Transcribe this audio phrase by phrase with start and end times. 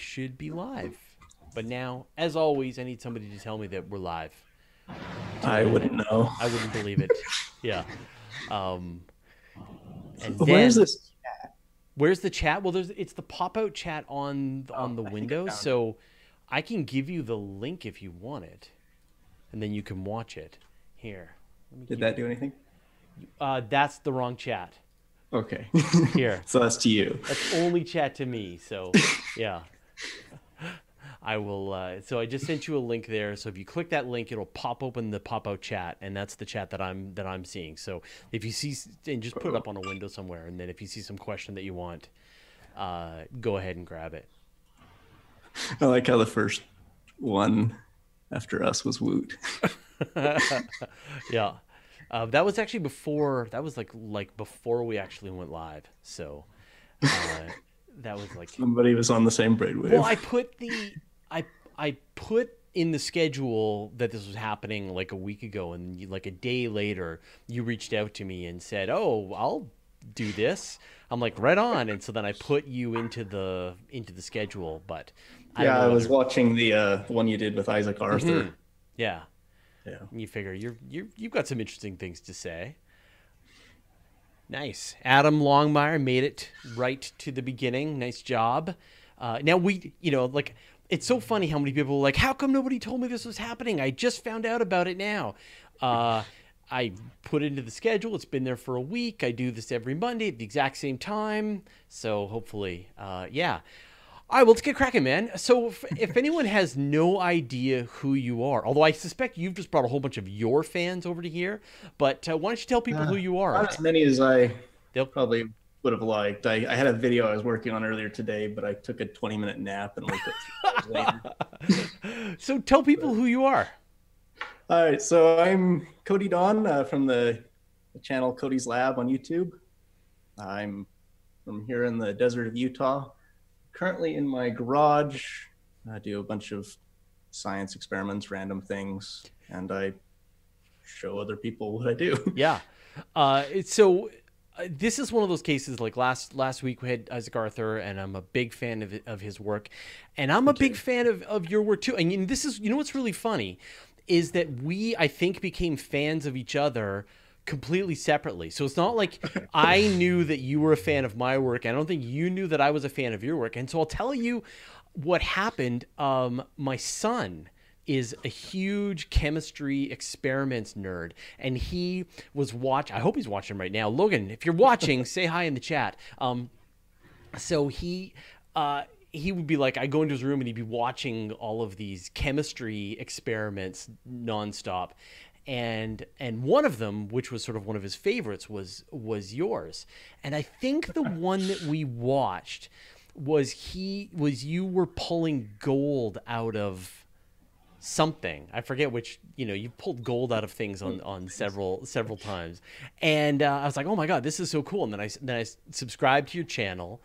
[0.00, 0.96] should be live.
[1.54, 4.32] But now, as always, I need somebody to tell me that we're live.
[5.42, 6.30] I wouldn't know.
[6.40, 7.10] I wouldn't believe it.
[7.62, 7.84] yeah.
[8.50, 9.02] Um,
[10.22, 11.06] and Where's then- this?
[11.96, 12.62] Where's the chat?
[12.62, 15.36] Well, there's it's the pop out chat on on the Oh, I think I window,
[15.38, 15.52] found it.
[15.54, 15.96] so
[16.48, 18.70] I can give you the link if you want it,
[19.52, 20.56] and then you can watch it.
[20.96, 21.34] Here,
[21.70, 22.52] let me Did give that do anything?
[23.40, 24.74] Uh, that's the wrong chat.
[25.32, 25.66] Okay.
[26.14, 27.18] Here, so that's to you.
[27.26, 28.56] that's only chat to me.
[28.56, 28.92] So,
[29.36, 29.60] yeah.
[31.22, 31.72] I will.
[31.72, 33.36] Uh, so I just sent you a link there.
[33.36, 36.34] So if you click that link, it'll pop open the pop out chat, and that's
[36.34, 37.76] the chat that I'm that I'm seeing.
[37.76, 38.74] So if you see,
[39.06, 41.18] and just put it up on a window somewhere, and then if you see some
[41.18, 42.08] question that you want,
[42.76, 44.28] uh, go ahead and grab it.
[45.80, 46.62] I like how the first
[47.18, 47.76] one
[48.32, 49.36] after us was Woot.
[51.30, 51.52] yeah,
[52.10, 53.48] uh, that was actually before.
[53.50, 55.84] That was like like before we actually went live.
[56.02, 56.46] So
[57.02, 57.48] uh,
[58.02, 58.48] that was like.
[58.50, 59.90] Somebody was on the same brainwave.
[59.92, 60.92] Well, I put the
[61.30, 61.44] I
[61.78, 66.06] I put in the schedule that this was happening like a week ago, and you,
[66.06, 69.68] like a day later, you reached out to me and said, "Oh, I'll
[70.14, 70.78] do this."
[71.10, 74.82] I'm like, "Right on!" And so then I put you into the into the schedule,
[74.86, 75.12] but
[75.56, 78.26] I yeah, I was whether- watching the uh, one you did with Isaac Arthur.
[78.44, 78.52] Mhm.
[78.96, 79.22] yeah.
[79.86, 79.96] Yeah.
[80.10, 82.76] And you figure you're you you've got some interesting things to say.
[84.50, 88.00] Nice, Adam Longmire made it right to the beginning.
[88.00, 88.74] Nice job.
[89.16, 90.56] Uh, now we, you know, like
[90.88, 93.38] it's so funny how many people are like, "How come nobody told me this was
[93.38, 93.80] happening?
[93.80, 95.36] I just found out about it now."
[95.80, 96.24] Uh,
[96.68, 96.90] I
[97.22, 98.16] put it into the schedule.
[98.16, 99.22] It's been there for a week.
[99.22, 101.62] I do this every Monday at the exact same time.
[101.88, 103.60] So hopefully, uh, yeah.
[104.30, 105.32] All right, well, let's get cracking, man.
[105.34, 109.72] So, if, if anyone has no idea who you are, although I suspect you've just
[109.72, 111.60] brought a whole bunch of your fans over to here,
[111.98, 113.54] but uh, why don't you tell people who you are?
[113.54, 114.54] Not as many as I
[114.92, 115.46] They'll- probably
[115.82, 116.46] would have liked.
[116.46, 119.06] I, I had a video I was working on earlier today, but I took a
[119.06, 122.36] 20 minute nap and woke up three later.
[122.38, 123.66] So, tell people who you are.
[124.68, 127.42] All right, so I'm Cody Don uh, from the
[128.00, 129.50] channel Cody's Lab on YouTube.
[130.38, 130.86] I'm
[131.44, 133.10] from here in the desert of Utah.
[133.72, 135.24] Currently in my garage,
[135.90, 136.66] I do a bunch of
[137.30, 139.92] science experiments, random things, and I
[140.84, 142.16] show other people what I do.
[142.36, 142.60] Yeah.
[143.14, 144.10] Uh, so
[144.58, 147.78] uh, this is one of those cases like last last week we had Isaac Arthur
[147.78, 149.68] and I'm a big fan of of his work
[150.16, 152.68] and I'm a big fan of of your work too and you- this is you
[152.68, 153.58] know what's really funny
[154.08, 157.06] is that we I think became fans of each other
[157.46, 158.50] completely separately.
[158.50, 159.24] So it's not like
[159.54, 161.66] I knew that you were a fan of my work.
[161.66, 163.56] I don't think you knew that I was a fan of your work.
[163.56, 164.42] And so I'll tell you
[164.94, 165.84] what happened.
[165.98, 167.48] Um, my son
[167.86, 173.72] is a huge chemistry experiments nerd and he was watch I hope he's watching right
[173.72, 173.88] now.
[173.88, 175.96] Logan, if you're watching, say hi in the chat.
[176.18, 176.50] Um,
[177.36, 178.14] so he
[178.54, 181.62] uh he would be like I go into his room and he'd be watching all
[181.62, 184.90] of these chemistry experiments nonstop.
[185.46, 189.34] And and one of them, which was sort of one of his favorites, was was
[189.34, 189.86] yours.
[190.22, 192.68] And I think the one that we watched
[193.14, 197.04] was he was you were pulling gold out of
[197.80, 198.48] something.
[198.52, 199.18] I forget which.
[199.36, 202.60] You know, you pulled gold out of things on on several several times,
[203.00, 204.84] and uh, I was like, oh my god, this is so cool.
[204.84, 207.00] And then I then I subscribed to your channel.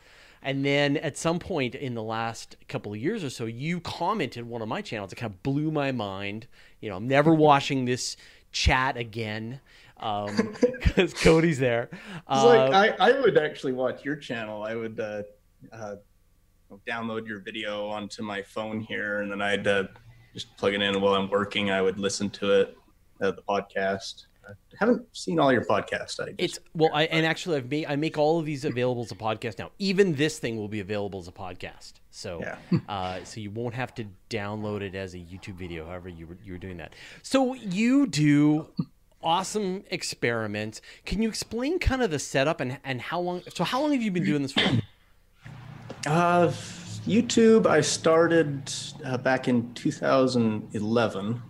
[0.45, 4.47] And then at some point in the last couple of years or so, you commented
[4.47, 5.12] one of my channels.
[5.12, 6.45] It kind of blew my mind.
[6.85, 8.16] You know, I'm never watching this
[8.51, 9.59] chat again
[10.00, 11.90] because Cody's there.
[12.28, 14.62] Uh, like I, I would actually watch your channel.
[14.62, 15.24] I would uh,
[15.72, 15.95] uh,
[16.88, 19.85] download your video onto my phone here, and then I'd uh,
[20.35, 21.72] just plug it in while I'm working.
[21.72, 22.78] I would listen to it,
[23.19, 24.28] uh, the podcast.
[24.47, 26.19] I haven't seen all your podcasts.
[26.19, 29.03] I just, It's well, I and actually I've made I make all of these available
[29.03, 29.72] as a podcast now.
[29.79, 31.94] Even this thing will be available as a podcast.
[32.11, 32.79] So, Yeah.
[32.89, 35.85] uh, so you won't have to download it as a YouTube video.
[35.85, 36.94] However, you were you were doing that.
[37.23, 38.69] So you do
[39.23, 40.81] awesome experiments.
[41.06, 43.41] Can you explain kind of the setup and and how long?
[43.53, 44.62] So how long have you been doing this for?
[46.07, 46.53] Uh,
[47.07, 48.71] YouTube, I started
[49.03, 51.41] uh, back in 2011.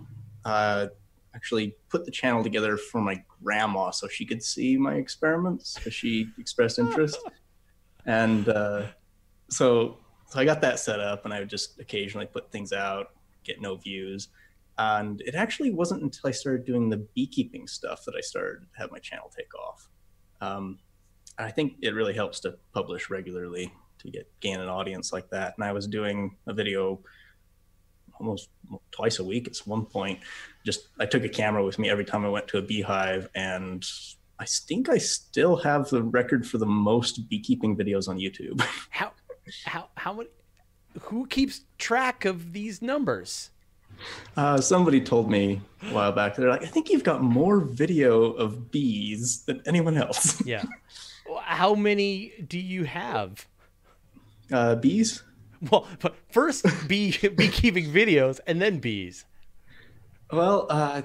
[1.36, 5.94] Actually put the channel together for my grandma so she could see my experiments because
[5.94, 7.20] she expressed interest.
[8.06, 8.84] and uh,
[9.50, 9.98] so,
[10.28, 13.08] so I got that set up and I would just occasionally put things out,
[13.44, 14.30] get no views.
[14.78, 18.80] And it actually wasn't until I started doing the beekeeping stuff that I started to
[18.80, 19.90] have my channel take off.
[20.42, 20.80] Um,
[21.38, 25.56] I think it really helps to publish regularly to get gain an audience like that.
[25.58, 27.00] And I was doing a video
[28.20, 28.50] almost
[28.92, 30.20] twice a week at one point.
[30.66, 33.86] Just I took a camera with me every time I went to a beehive, and
[34.40, 38.62] I think I still have the record for the most beekeeping videos on YouTube.
[38.90, 39.12] How
[39.64, 40.30] how how many?
[41.02, 43.52] who keeps track of these numbers?
[44.36, 46.36] Uh, somebody told me a while back.
[46.36, 50.42] They're like, I think you've got more video of bees than anyone else.
[50.46, 50.64] Yeah.
[51.44, 53.48] How many do you have?
[54.52, 55.24] Uh, bees?
[55.72, 59.26] Well, but first bee beekeeping videos and then bees.
[60.36, 61.04] Well, uh, I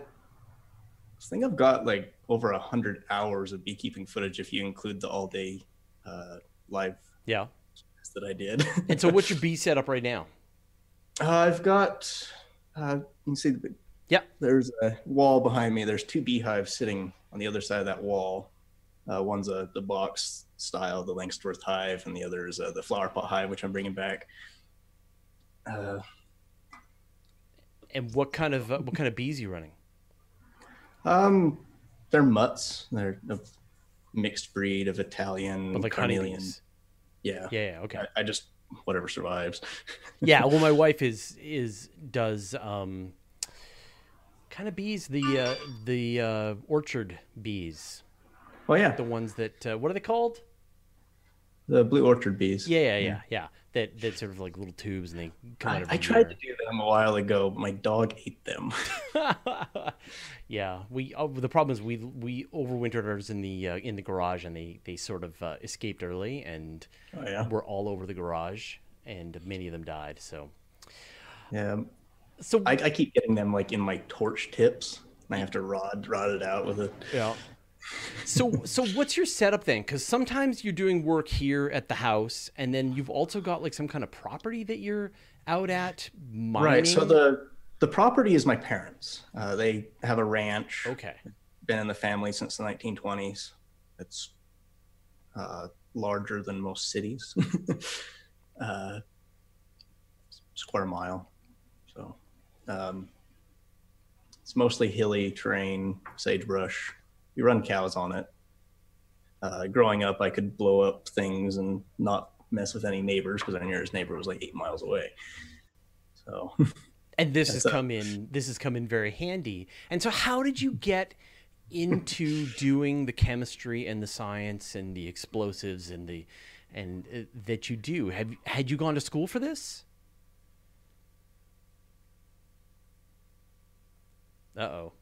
[1.22, 5.08] think I've got like over a hundred hours of beekeeping footage if you include the
[5.08, 5.62] all-day
[6.04, 6.36] uh,
[6.68, 6.96] live
[7.26, 7.46] Yeah.
[8.14, 8.66] that I did.
[8.88, 10.26] And so what's your bee setup right now?
[11.20, 12.28] uh, I've got.
[12.76, 13.72] Uh, you can see the,
[14.08, 14.20] Yeah.
[14.40, 15.84] there's a wall behind me.
[15.84, 18.50] There's two beehives sitting on the other side of that wall.
[19.12, 22.82] Uh, one's a the box style, the Langstroth hive, and the other is uh, the
[22.82, 24.26] flower pot hive, which I'm bringing back.
[27.94, 29.72] And what kind of uh, what kind of bees are you running?
[31.04, 31.58] um,
[32.10, 32.86] they're mutts.
[32.92, 33.38] They're a
[34.12, 36.60] mixed breed of Italian But like Carniolan.
[37.22, 37.48] Yeah.
[37.50, 37.98] Yeah, yeah, okay.
[38.16, 38.44] I, I just
[38.84, 39.60] whatever survives.
[40.22, 43.14] Yeah, well my wife is is does um
[44.50, 45.54] kind of bees the uh
[45.86, 48.02] the uh orchard bees.
[48.68, 50.42] Oh yeah, The ones that uh, what are they called?
[51.68, 52.68] the blue orchard bees.
[52.68, 53.46] Yeah, yeah, yeah, yeah.
[53.72, 55.30] That that sort of like little tubes and they
[55.60, 58.14] come out I, of I tried to do them a while ago, but my dog
[58.26, 58.72] ate them.
[60.48, 64.02] yeah, we oh, the problem is we we overwintered ours in the uh, in the
[64.02, 68.06] garage and they they sort of uh, escaped early and Oh yeah, were all over
[68.06, 70.18] the garage and many of them died.
[70.20, 70.50] So
[71.50, 71.76] yeah.
[72.40, 75.60] so I, I keep getting them like in my torch tips, and I have to
[75.60, 76.92] rod rod it out with it.
[77.14, 77.34] Yeah.
[78.24, 79.82] So so what's your setup then?
[79.82, 83.74] Because sometimes you're doing work here at the house, and then you've also got like
[83.74, 85.12] some kind of property that you're
[85.46, 86.64] out at mining.
[86.64, 86.86] Right.
[86.86, 87.48] So the
[87.80, 89.22] the property is my parents.
[89.36, 90.86] Uh, they have a ranch.
[90.86, 91.14] okay.
[91.66, 93.52] Been in the family since the 1920s.
[93.98, 94.30] It's
[95.36, 97.34] uh, larger than most cities.
[98.60, 99.00] uh,
[100.54, 101.30] square mile.
[101.94, 102.14] So
[102.68, 103.08] um,
[104.42, 106.92] it's mostly hilly terrain, sagebrush.
[107.34, 108.26] You run cows on it.
[109.42, 113.54] Uh, growing up, I could blow up things and not mess with any neighbors because
[113.54, 115.10] our nearest neighbor was like eight miles away.
[116.14, 116.54] So
[117.20, 118.28] And this has come in.
[118.30, 119.68] This has come in very handy.
[119.90, 121.14] And so, how did you get
[121.70, 126.26] into doing the chemistry and the science and the explosives and the
[126.72, 128.08] and uh, that you do?
[128.08, 129.84] Have had you gone to school for this?
[134.56, 134.92] Uh oh.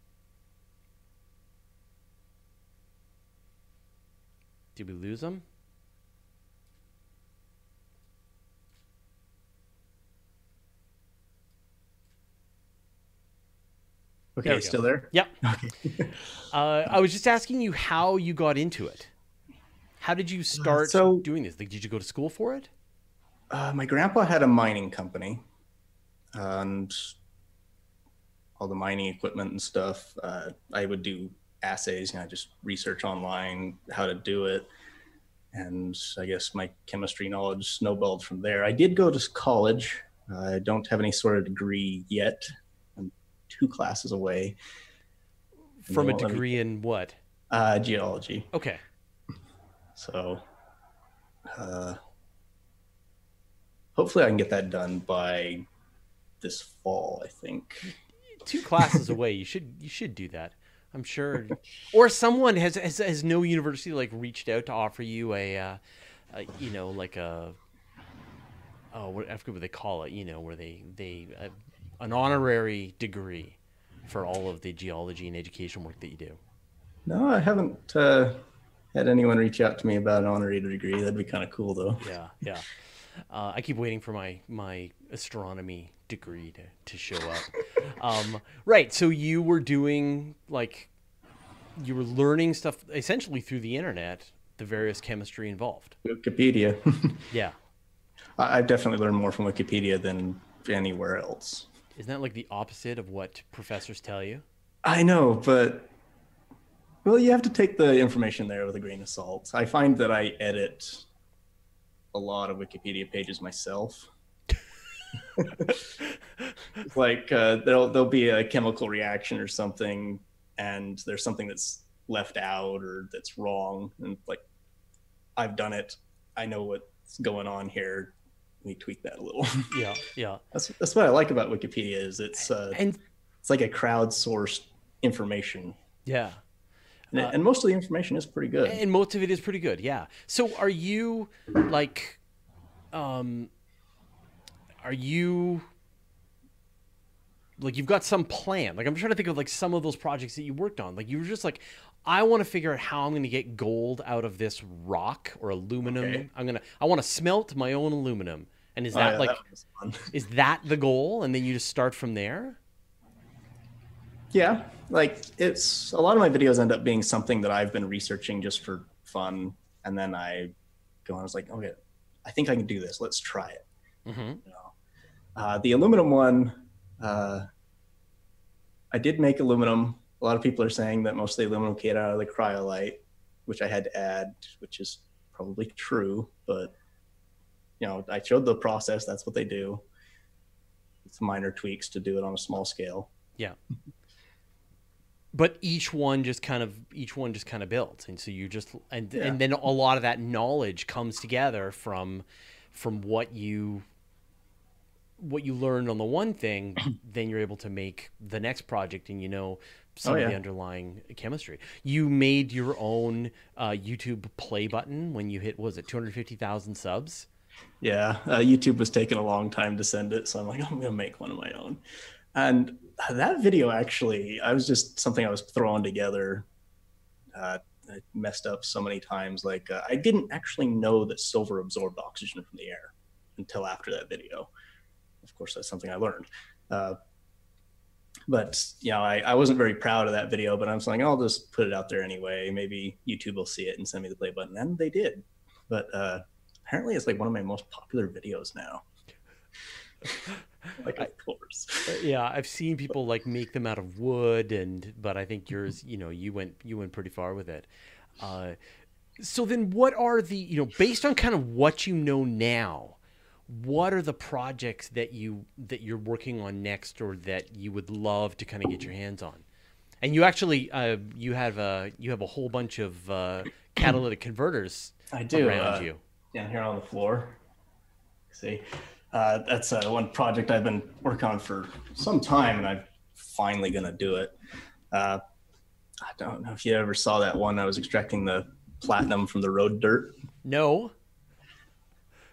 [4.79, 5.43] Did we lose them?
[14.39, 14.61] okay, go.
[14.61, 15.09] still there?
[15.11, 15.29] Yep.
[16.53, 19.09] uh, I was just asking you how you got into it.
[19.99, 21.59] How did you start so- doing this?
[21.59, 22.69] Like, did you go to school for it?
[23.51, 25.41] Uh, my grandpa had a mining company,
[26.35, 26.95] and
[28.61, 30.15] all the mining equipment and stuff.
[30.23, 31.31] Uh, I would do
[31.63, 34.67] assays, you know, just research online how to do it,
[35.53, 38.65] and I guess my chemistry knowledge snowballed from there.
[38.65, 40.01] I did go to college.
[40.35, 42.43] I don't have any sort of degree yet.
[42.97, 43.11] I'm
[43.49, 44.57] two classes away.
[45.83, 47.15] From a won't me- degree in what?
[47.51, 48.47] Uh, geology.
[48.53, 48.79] Okay.
[49.95, 50.39] So,
[51.57, 51.95] uh,
[53.95, 55.65] hopefully, I can get that done by
[56.41, 57.23] this fall.
[57.25, 57.75] I think.
[58.45, 59.33] Two classes away.
[59.33, 60.53] You should you should do that.
[60.95, 61.47] I'm sure.
[61.93, 65.77] Or someone has has, has no university like reached out to offer you a, uh,
[66.35, 67.53] a you know, like a
[68.95, 70.13] oh, what, I forget what they call it.
[70.13, 71.49] You know, where they they uh,
[72.01, 73.57] an honorary degree
[74.07, 76.37] for all of the geology and education work that you do.
[77.07, 78.35] No, I haven't uh,
[78.95, 80.99] had anyone reach out to me about an honorary degree.
[80.99, 81.99] That'd be kind of cool, though.
[82.07, 82.61] Yeah, yeah.
[83.31, 87.43] Uh, I keep waiting for my my astronomy degree to, to show up.
[88.01, 88.93] um, right.
[88.93, 90.89] So you were doing like
[91.85, 95.97] you were learning stuff essentially through the internet, the various chemistry involved.
[96.07, 96.77] Wikipedia.
[97.33, 97.53] Yeah.
[98.39, 101.67] I- I've definitely learned more from Wikipedia than anywhere else.
[101.97, 104.43] Isn't that like the opposite of what professors tell you?
[104.85, 105.89] I know, but
[107.05, 109.51] well, you have to take the information there with a grain of salt.
[109.55, 111.05] I find that I edit
[112.15, 114.09] a lot of Wikipedia pages myself.
[115.37, 120.19] It's like uh, there'll there'll be a chemical reaction or something,
[120.59, 124.41] and there's something that's left out or that's wrong, and like
[125.37, 125.97] I've done it.
[126.37, 128.15] I know what's going on here.
[128.61, 129.47] Let me tweak that a little.
[129.77, 130.39] Yeah, yeah.
[130.53, 132.99] that's that's what I like about Wikipedia is it's uh, And
[133.41, 134.63] it's like a crowdsourced
[135.03, 135.75] information
[136.05, 136.31] yeah.
[137.13, 138.69] and, Uh, and most of the information is pretty good.
[138.71, 140.07] And most of it is pretty good, yeah.
[140.27, 142.19] So are you like
[142.93, 143.51] um
[144.89, 145.61] are you
[147.61, 148.75] like you've got some plan?
[148.75, 150.97] Like I'm trying to think of like some of those projects that you worked on.
[150.97, 151.61] Like you were just like,
[152.07, 155.33] I want to figure out how I'm going to get gold out of this rock
[155.41, 156.05] or aluminum.
[156.05, 156.31] Okay.
[156.35, 158.47] I'm gonna I want to smelt my own aluminum.
[158.77, 159.37] And is Oh, that yeah, like
[159.79, 159.93] fun.
[160.15, 161.23] is that the goal?
[161.23, 162.59] And then you just start from there?
[164.31, 167.87] Yeah, like it's a lot of my videos end up being something that I've been
[167.87, 169.53] researching just for fun,
[169.85, 170.51] and then I
[171.05, 171.73] go and I was like, okay,
[172.25, 173.01] I think I can do this.
[173.03, 173.67] Let's try it.
[174.07, 174.21] Mm-hmm.
[174.21, 174.68] You know?
[175.39, 176.53] Uh, the aluminum one,
[177.01, 177.47] uh,
[178.93, 179.95] I did make aluminum.
[180.21, 182.27] A lot of people are saying that most of the aluminum came out of the
[182.27, 182.95] cryolite,
[183.45, 184.99] which I had to add, which is
[185.33, 186.75] probably true, but
[187.81, 189.05] you know, I showed the process.
[189.07, 189.81] That's what they do.
[191.07, 193.11] It's minor tweaks to do it on a small scale.
[193.37, 193.53] Yeah.
[195.33, 198.49] But each one just kind of each one just kind of built, and so you
[198.49, 199.27] just and Yeah.
[199.27, 202.25] and then a lot of that knowledge comes together from
[202.73, 203.83] from what you
[205.19, 206.77] what you learned on the one thing.
[207.05, 209.59] then you're able to make the next project, and you know
[209.97, 211.59] some Oh, of the underlying chemistry.
[211.83, 216.15] You made your own uh, YouTube play button when you hit was it two hundred
[216.15, 217.27] fifty thousand subs.
[217.81, 220.81] Yeah, uh, YouTube was taking a long time to send it, so I'm like, I'm
[220.81, 221.79] gonna make one of my own.
[222.35, 222.79] And
[223.11, 226.47] that video actually, I was just something I was throwing together.
[227.35, 227.59] Uh,
[227.91, 229.45] I messed up so many times.
[229.45, 232.95] Like uh, I didn't actually know that silver absorbed oxygen from the air
[233.39, 234.51] until after that video.
[235.23, 236.27] Of course, that's something I learned.
[236.71, 236.95] Uh,
[238.27, 240.57] but you know, I, I wasn't very proud of that video.
[240.57, 242.51] But I'm saying I'll just put it out there anyway.
[242.51, 245.23] Maybe YouTube will see it and send me the play button, and they did.
[245.69, 246.21] But uh,
[246.67, 248.83] apparently it's like one of my most popular videos now.
[250.85, 251.67] like of course.
[252.03, 255.83] yeah i've seen people like make them out of wood and but i think yours
[255.85, 257.67] you know you went you went pretty far with it
[258.21, 258.51] uh,
[259.21, 262.97] so then what are the you know based on kind of what you know now
[263.65, 267.91] what are the projects that you that you're working on next or that you would
[267.91, 269.43] love to kind of get your hands on
[270.03, 273.43] and you actually uh, you have a you have a whole bunch of uh,
[273.75, 275.99] catalytic converters I do around uh, you
[276.35, 277.29] down here on the floor.
[278.33, 278.61] See,
[279.13, 283.71] uh, that's uh, one project I've been working on for some time, and I'm finally
[283.71, 284.39] gonna do it.
[284.93, 285.19] Uh,
[286.01, 287.59] I don't know if you ever saw that one.
[287.59, 288.47] I was extracting the
[288.81, 290.15] platinum from the road dirt.
[290.45, 290.93] no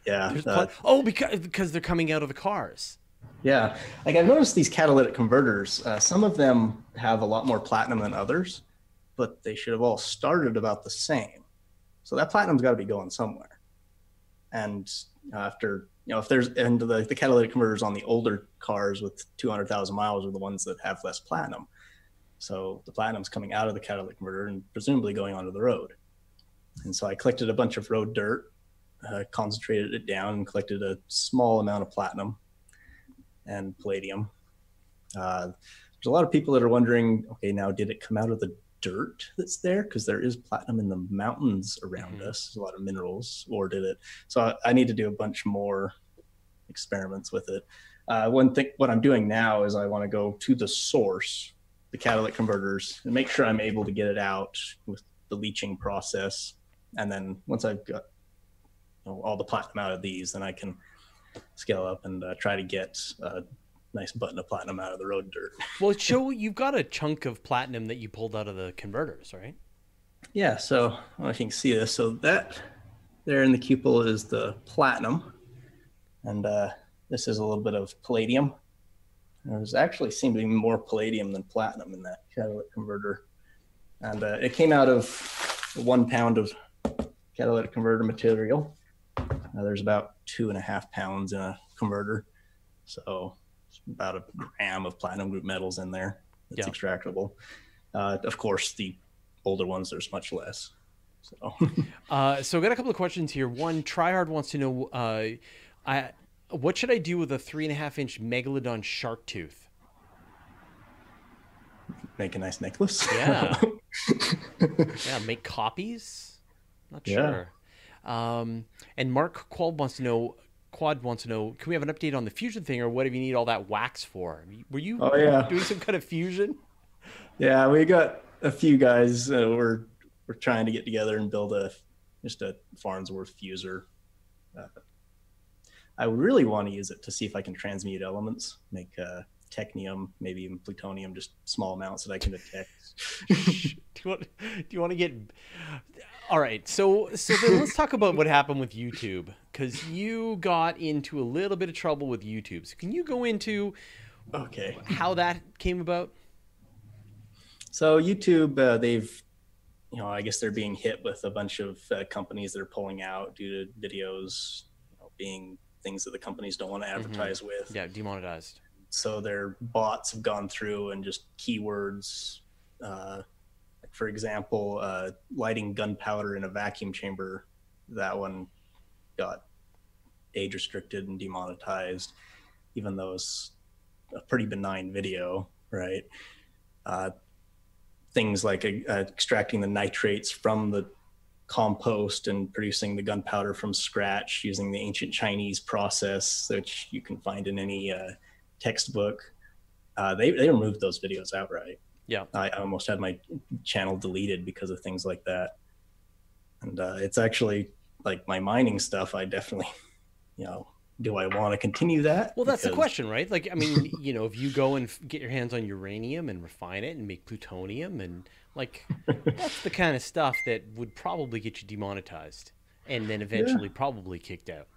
[0.06, 3.00] Yeah, uh, oh because because they're coming out of the cars
[3.44, 5.86] Yeah, like I've noticed these catalytic converters.
[5.86, 8.62] Uh, some of them have a lot more platinum than others,
[9.16, 11.44] but they should have all started about the same.
[12.04, 13.60] So that platinum's got to be going somewhere.
[14.54, 14.92] And
[15.34, 19.26] after you know, if there's and the, the catalytic converters on the older cars with
[19.38, 21.68] 200,000 miles are the ones that have less platinum.
[22.38, 25.94] So the platinum's coming out of the catalytic converter and presumably going onto the road.
[26.84, 28.52] And so I collected a bunch of road dirt,
[29.10, 32.38] uh, concentrated it down, and collected a small amount of platinum
[33.46, 34.30] and palladium.
[35.18, 38.30] Uh, there's a lot of people that are wondering, okay, now did it come out
[38.30, 39.84] of the dirt that's there?
[39.84, 42.28] Because there is platinum in the mountains around Mhm.
[42.28, 43.98] us, a lot of minerals, or did it?
[44.28, 45.94] So I, I need to do a bunch more
[46.70, 47.66] experiments with it.
[48.08, 51.54] Uh, one thing, what I'm doing now is I want to go to the source,
[51.92, 55.78] the catalytic converters, and make sure I'm able to get it out with the leaching
[55.78, 56.54] process.
[56.98, 58.04] And then once I've got
[59.06, 60.76] know, all the platinum out of these, then I can
[61.56, 63.44] scale up and uh, try to get a
[63.94, 65.54] nice button of platinum out of the road dirt.
[65.82, 69.34] Well, show you've got a chunk of platinum that you pulled out of the converters,
[69.34, 69.56] right?
[70.34, 71.92] Yeah, so I if you can see this.
[71.92, 72.60] So that
[73.26, 75.34] there in the cupel is the platinum,
[76.24, 76.70] and uh,
[77.10, 78.54] this is a little bit of palladium.
[79.44, 83.26] There's actually seemed to be more palladium than platinum in that catalytic converter,
[84.02, 85.08] and uh, it came out of
[85.76, 86.52] one pound of
[87.38, 88.75] catalytic converter material.
[89.58, 92.26] Uh, there's about two and a half pounds in a converter,
[92.86, 93.36] so
[93.70, 96.72] it's about a gram of platinum group metals in there that's Yeah.
[96.74, 97.32] extractable.
[97.94, 98.96] Uh, of course, the
[99.46, 100.72] older ones there's much less.
[101.22, 101.56] So
[102.10, 103.48] Uh, so I got a couple of questions here.
[103.48, 105.28] One, Tryhard wants to know, uh,
[105.86, 106.12] I,
[106.50, 109.62] what should I do with a three and a half inch megalodon shark tooth?
[112.18, 113.08] make a nice necklace.
[113.14, 113.60] Yeah.
[115.08, 116.40] Yeah, make copies.
[116.92, 117.50] Not sure.
[118.06, 118.66] Um,
[118.98, 120.36] and Mark Quad wants to know.
[120.72, 123.06] Quad wants to know, can we have an update on the fusion thing, or what
[123.06, 124.44] do you need all that wax for?
[124.70, 125.48] Were you Oh, yeah.
[125.48, 126.54] doing some kind of fusion?
[127.40, 129.32] yeah, we got a few guys.
[129.32, 129.86] Uh, we're
[130.28, 131.72] we're trying to get together and build a
[132.26, 133.84] just a Farnsworth fusor.
[134.58, 134.68] Uh,
[135.98, 139.22] I really want to use it to see if I can transmute elements, make uh,
[139.50, 142.70] technetium, maybe even plutonium, just small amounts that I can detect.
[143.30, 144.22] do you want?
[144.40, 145.14] Do you want to get?
[146.28, 150.80] All right, so so then let's talk about what happened with YouTube because you got
[150.80, 152.66] into a little bit of trouble with YouTube.
[152.66, 153.74] So can you go into
[154.34, 154.76] Okay.
[154.86, 156.12] how that came about?
[157.72, 159.22] So YouTube, uh, they've,
[159.92, 162.66] you know, I guess they're being hit with a bunch of uh, companies that are
[162.66, 166.90] pulling out due to videos you know, being things that the companies don't want to
[166.90, 167.72] advertise with.
[167.74, 168.62] Yeah, demonetized.
[168.90, 172.40] So their bots have gone through and just keywords.
[172.84, 173.22] Uh,
[173.96, 177.46] for example, uh, lighting gunpowder in a vacuum chamber.
[177.88, 178.48] That one
[179.18, 179.46] got
[180.36, 182.12] age restricted and demonetized,
[182.76, 183.52] even though it's
[184.14, 186.04] a pretty benign video, right?
[186.86, 187.12] Uh,
[188.14, 190.86] things like uh, extracting the nitrates from the
[191.48, 197.18] compost and producing the gunpowder from scratch using the ancient Chinese process, which you can
[197.20, 198.10] find in any uh,
[198.60, 199.22] textbook.
[199.96, 201.80] Uh, they, they removed those videos outright.
[202.08, 202.26] Yeah.
[202.34, 203.18] I almost had my
[203.64, 205.58] channel deleted because of things like that.
[206.62, 207.70] And uh, it's actually
[208.04, 209.16] like my mining stuff.
[209.16, 209.68] I definitely,
[210.38, 210.68] you know,
[211.02, 212.34] do I want to continue that?
[212.38, 213.30] Well, that's the question, right?
[213.30, 216.42] Like, I mean, you know, if you go and get your hands on uranium and
[216.42, 218.86] refine it and make plutonium, and like,
[219.26, 222.52] that's the kind of stuff that would probably get you demonetized
[222.88, 224.68] and then eventually probably kicked out.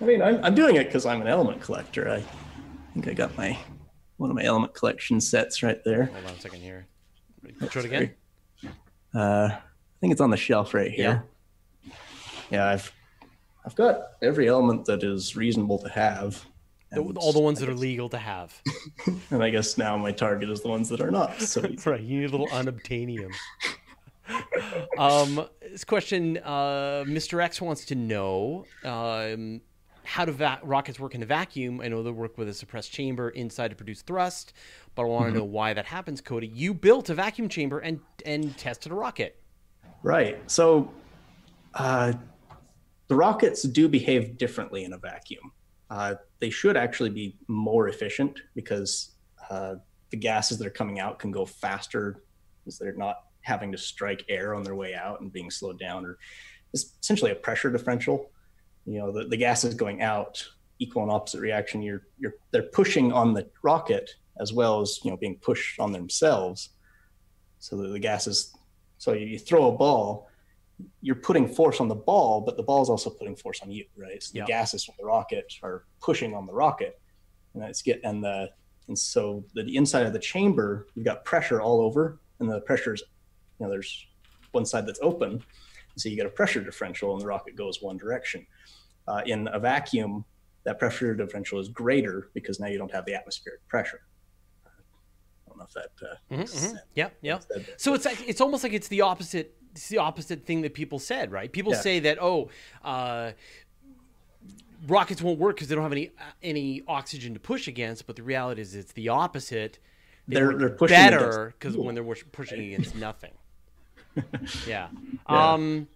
[0.00, 2.08] I mean, I'm, I'm doing it because I'm an element collector.
[2.08, 2.22] I
[2.94, 3.58] think I got my
[4.20, 6.04] one of my element collection sets right there.
[6.04, 6.86] Hold on a second here.
[7.70, 8.14] Show it again.
[9.14, 9.60] Uh, I
[10.00, 11.24] think it's on the shelf right here.
[11.82, 11.92] Yeah,
[12.50, 12.92] yeah, I've
[13.64, 16.44] I've got every element that is reasonable to have.
[16.92, 18.60] And all the ones that are legal to have.
[19.30, 21.40] And I guess now my target is the ones that are not.
[21.40, 22.00] So right.
[22.00, 23.32] You need a little unobtainium.
[24.98, 27.42] um, this question, uh, Mr.
[27.42, 29.62] X wants to know um,
[30.04, 31.80] how do va- rockets work in a vacuum?
[31.80, 34.52] I know they work with a suppressed chamber inside to produce thrust,
[34.94, 36.48] but I want to know why that happens, Cody.
[36.48, 39.40] You built a vacuum chamber and and tested a rocket.
[40.02, 40.38] Right.
[40.50, 40.92] So
[41.74, 42.14] uh,
[43.08, 45.52] the rockets do behave differently in a vacuum.
[45.90, 49.16] Uh, they should actually be more efficient because
[49.50, 49.74] uh,
[50.10, 52.22] the gases that are coming out can go faster
[52.58, 56.04] because they're not having to strike air on their way out and being slowed down
[56.04, 56.18] or
[56.72, 58.30] it's essentially a pressure differential
[58.86, 60.44] you know the, the gases going out
[60.78, 61.82] equal and opposite reaction.
[61.82, 65.92] You're you're they're pushing on the rocket as well as you know being pushed on
[65.92, 66.70] themselves.
[67.58, 68.54] So that the gases
[68.98, 70.26] so you throw a ball
[71.02, 73.84] you're putting force on the ball but the ball is also putting force on you
[73.98, 74.22] right?
[74.22, 74.46] So the Yeah.
[74.46, 76.98] gases from the rocket are pushing on the rocket.
[77.52, 78.48] And that's get and the
[78.88, 83.02] and so the inside of the chamber you've got pressure all over and the pressure's
[83.58, 84.06] you know there's
[84.52, 85.42] one side that's open
[85.96, 88.46] so you get a pressure differential and the rocket goes one direction
[89.08, 90.24] uh, in a vacuum
[90.64, 94.00] that pressure differential is greater because now you don't have the atmospheric pressure
[94.66, 94.70] i
[95.48, 96.78] don't know if that uh, Mhm, makes mhm.
[96.94, 97.38] Yeah, yeah.
[97.48, 97.80] That.
[97.80, 99.56] So it's like, it's almost like it's the opposite.
[99.72, 101.50] It's the opposite thing that people said, right?
[101.52, 101.80] People Yeah.
[101.80, 102.50] say that oh,
[102.84, 103.32] uh,
[104.86, 106.10] rockets won't work because they don't have any
[106.42, 108.06] any oxygen to push against.
[108.06, 109.78] But the reality is, it's the opposite.
[110.26, 113.32] They They're- they're pushing better because when they're pushing against nothing.
[114.66, 114.88] Yeah.
[115.28, 115.52] Yeah.
[115.52, 115.88] Um.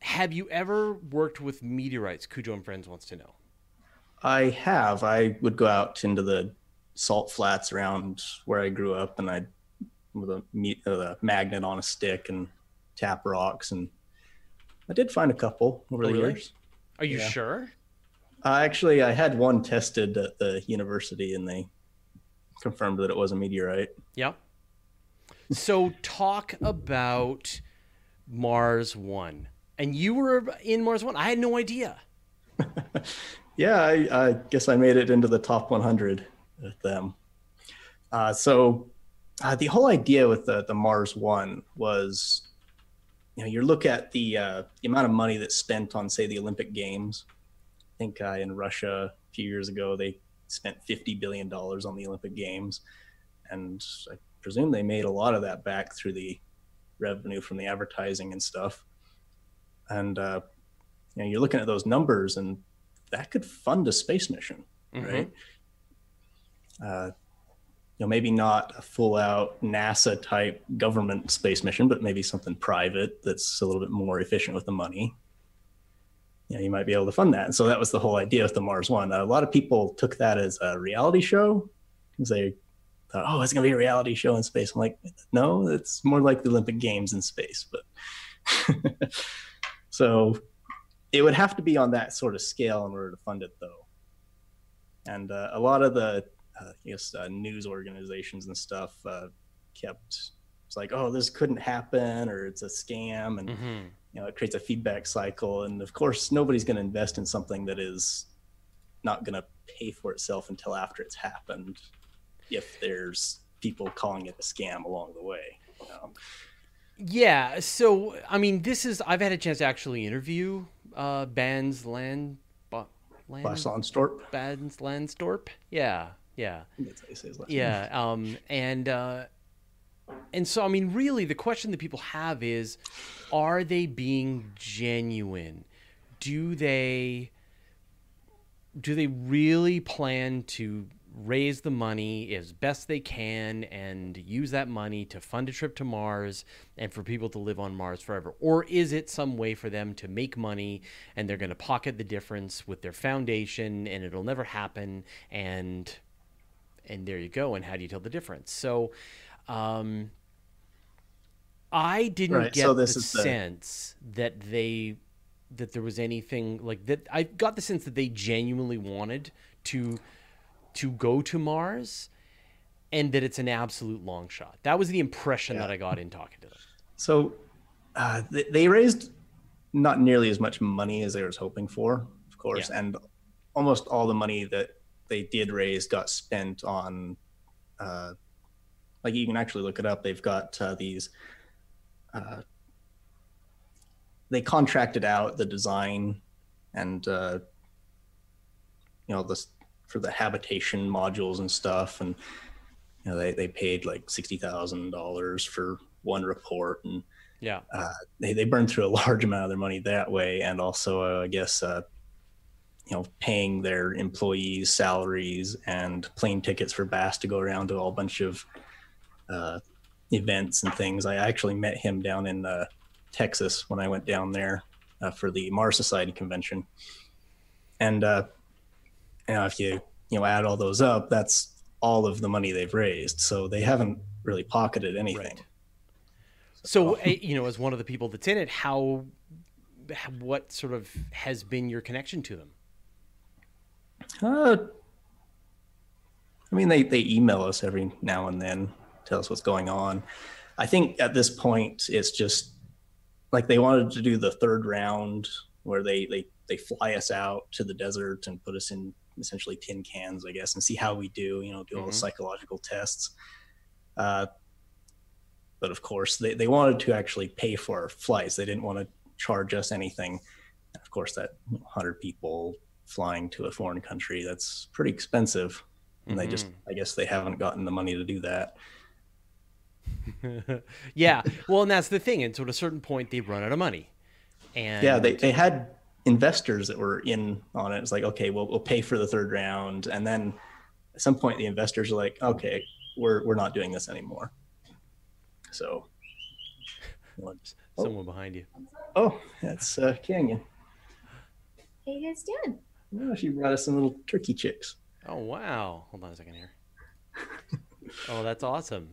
[0.00, 2.26] Have you ever worked with meteorites?
[2.26, 3.34] Cujo and Friends wants to know.
[4.22, 5.02] I have.
[5.04, 6.52] I would go out into the
[6.94, 9.46] salt flats around where I grew up, and I'd
[10.14, 12.48] with a meat, uh, a magnet on a stick and
[12.96, 13.88] tap rocks, and
[14.88, 16.28] I did find a couple over Oh, the really?
[16.30, 16.52] years.
[16.98, 17.28] Are you Yeah.
[17.28, 17.72] sure?
[18.44, 21.68] Uh, actually, I had one tested at the university, and they
[22.62, 23.90] confirmed that it was a meteorite.
[24.14, 24.36] Yep.
[25.50, 27.60] So talk about
[28.26, 31.16] Mars One, and you were in Mars One.
[31.16, 32.00] I had no idea.
[33.58, 36.24] Yeah, I, I guess I made it into the top 100
[36.62, 37.14] with them.
[38.12, 38.86] Uh, so
[39.42, 42.42] uh, the whole idea with the, the Mars One was,
[43.34, 46.28] you know, you look at the, uh, the amount of money that's spent on, say,
[46.28, 47.24] the Olympic Games.
[47.28, 51.96] I think uh, in Russia a few years ago they spent 50 billion dollars on
[51.96, 52.82] the Olympic Games,
[53.50, 56.40] and I presume they made a lot of that back through the
[56.98, 58.84] revenue from the advertising and stuff.
[59.90, 60.40] And uh,
[61.14, 62.58] you know, you're looking at those numbers, and
[63.10, 65.06] that could fund a space mission, Mhm.
[65.12, 65.30] right?
[66.84, 67.10] Uh,
[67.98, 73.20] you know, maybe not a full-out NASA type government space mission, but maybe something private
[73.24, 75.12] that's a little bit more efficient with the money.
[76.48, 77.46] You know, you might be able to fund that.
[77.46, 79.10] And so that was the whole idea with the Mars One.
[79.12, 81.68] a lot of people took that as a reality show
[82.12, 82.54] because they
[83.12, 84.98] thought, "Oh, it's going to be a reality show in space." I'm like,
[85.32, 87.66] no, it's more like the Olympic Games in space.
[87.70, 89.12] But
[89.90, 90.38] so
[91.12, 93.56] it would have to be on that sort of scale in order to fund it,
[93.60, 93.86] though.
[95.06, 96.24] And uh, a lot of the,
[96.60, 99.28] uh, I guess, uh, news organizations and stuff uh,
[99.74, 100.32] kept
[100.66, 103.90] it's like, oh, this couldn't happen, or it's a scam, and Mhm.
[104.12, 105.62] you know, it creates a feedback cycle.
[105.64, 108.26] And of course, nobody's going to invest in something that is
[109.02, 111.78] not going to pay for itself until after it's happened,
[112.50, 115.58] if there's people calling it a scam along the way.
[116.02, 116.12] Um,
[116.96, 117.60] Yeah.
[117.60, 120.64] So, I mean, this is, I've had a chance to actually interview
[120.96, 122.38] uh, Bands Land,
[122.70, 122.86] Ba-
[123.28, 125.48] Land, Bas Lansdorp, Bands Landstorp.
[125.70, 126.08] Yeah.
[126.36, 126.62] Yeah.
[126.78, 127.58] that's how you say his last name.
[127.58, 127.88] Yeah.
[127.92, 129.24] Um, and, uh,
[130.32, 132.78] and so, I mean, really, the question that people have is
[133.32, 135.64] are they being genuine?
[136.20, 137.30] Do they
[138.80, 140.86] do they really plan to
[141.24, 145.74] raise the money as best they can and use that money to fund a trip
[145.76, 146.44] to Mars
[146.76, 148.34] and for people to live on Mars forever?
[148.40, 150.82] Or is it some way for them to make money
[151.16, 155.98] and they're going to pocket the difference with their foundation and it'll never happen and
[156.90, 158.50] and there you go and how do you tell the difference?
[158.52, 158.92] So
[159.48, 160.10] um
[161.72, 164.96] I didn't Right, get so the is the- sense that they
[165.56, 167.06] that there was anything like that.
[167.10, 169.32] I got the sense that they genuinely wanted
[169.64, 169.98] to
[170.74, 172.10] to go to Mars,
[172.92, 174.58] and that it's an absolute long shot.
[174.62, 176.58] That was the impression that I got in talking to them.
[176.96, 177.34] So
[177.96, 179.12] uh, they, they raised
[179.72, 182.96] not nearly as much money as they was hoping for, of course, and
[183.54, 184.70] almost all the money that
[185.08, 187.16] they did raise got spent on,
[187.80, 188.12] uh,
[189.04, 190.02] like you can actually look it up.
[190.02, 191.10] They've got uh, these.
[192.14, 192.42] Uh,
[194.30, 196.20] they contracted out the design
[196.74, 197.38] and uh,
[199.06, 199.48] you know this
[199.88, 202.14] for the habitation modules and stuff and
[203.04, 207.02] you know they, they paid like sixty thousand dollars for one report and
[207.40, 210.60] Yeah, uh, they, they burned through a large amount of their money that way and
[210.60, 211.82] also uh, i guess uh,
[212.86, 217.76] you know paying their employees salaries and plane tickets for Bas to go around to
[217.76, 218.44] a whole bunch of
[219.28, 219.58] uh,
[220.10, 221.04] events and things.
[221.04, 222.64] I actually met him down in uh,
[223.12, 224.62] texas when i went down there
[225.00, 226.66] uh, for the mars society convention.
[227.80, 228.24] And uh,
[229.28, 232.50] you know if you you know add all those up that's all of the money
[232.50, 235.42] they've raised so they haven't really pocketed anything Right.
[236.64, 239.04] So, eh, you know, as one of the people that's in it, how,
[240.18, 242.50] what sort of has been your connection to them?
[244.22, 244.56] Uh,
[246.50, 248.72] I mean, they they email us every now and then,
[249.04, 250.02] tell us what's going on.
[250.56, 252.52] I think at this point, it's just
[253.32, 255.28] like they wanted to do the third round
[255.62, 259.56] where they they they fly us out to the desert and put us in essentially
[259.56, 261.40] tin cans, I guess, and see how we do.
[261.42, 261.94] You know, do all the Mhm.
[261.94, 263.10] psychological tests.
[263.96, 264.26] Uh,
[265.60, 268.36] but of course, they, they wanted to actually pay for our flights.
[268.36, 270.20] They didn't want to charge us anything.
[270.74, 272.54] And of course, that 100 people
[272.86, 275.64] flying to a foreign country, that's pretty expensive.
[276.06, 278.56] And they just, I guess they haven't gotten the money to do that.
[280.94, 281.22] yeah.
[281.48, 282.22] Well, and that's the thing.
[282.22, 283.90] And so at a certain point, they run out of money.
[284.54, 287.78] And Yeah, they, they had investors that were in on it.
[287.78, 289.86] It's like, okay, well, we'll pay for the third round.
[289.86, 290.34] And then
[290.94, 292.62] at some point, the investors are like, okay,
[292.96, 294.32] we're, we're not doing this anymore.
[295.50, 295.86] So,
[297.76, 298.44] someone behind you.
[298.96, 300.40] oh, that's uh, Canyon.
[301.86, 302.58] How you guys doing?
[303.00, 304.76] Oh, she brought us some little turkey chicks.
[305.06, 305.86] Oh wow!
[305.90, 306.50] Hold on a second here.
[308.10, 308.90] oh, that's awesome.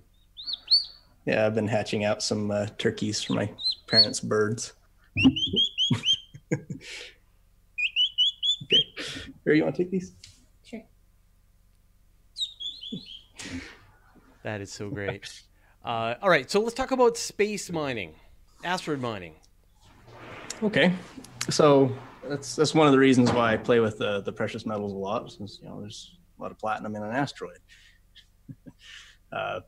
[1.26, 3.50] Yeah, I've been hatching out some uh, turkeys for my
[3.88, 4.74] parents' birds.
[8.64, 8.84] okay.
[9.44, 10.14] Here, you want to take these?
[10.64, 10.82] Sure.
[14.44, 15.44] That is so great.
[15.86, 18.16] Uh, all right, so let's talk about space mining,
[18.64, 19.36] asteroid mining.
[20.64, 20.92] Okay.
[21.52, 21.96] So
[22.28, 24.96] that's that's one of the reasons why I play with the the precious metals a
[24.96, 27.60] lot, since you know there's a lot of platinum in an asteroid.
[29.32, 29.60] uh,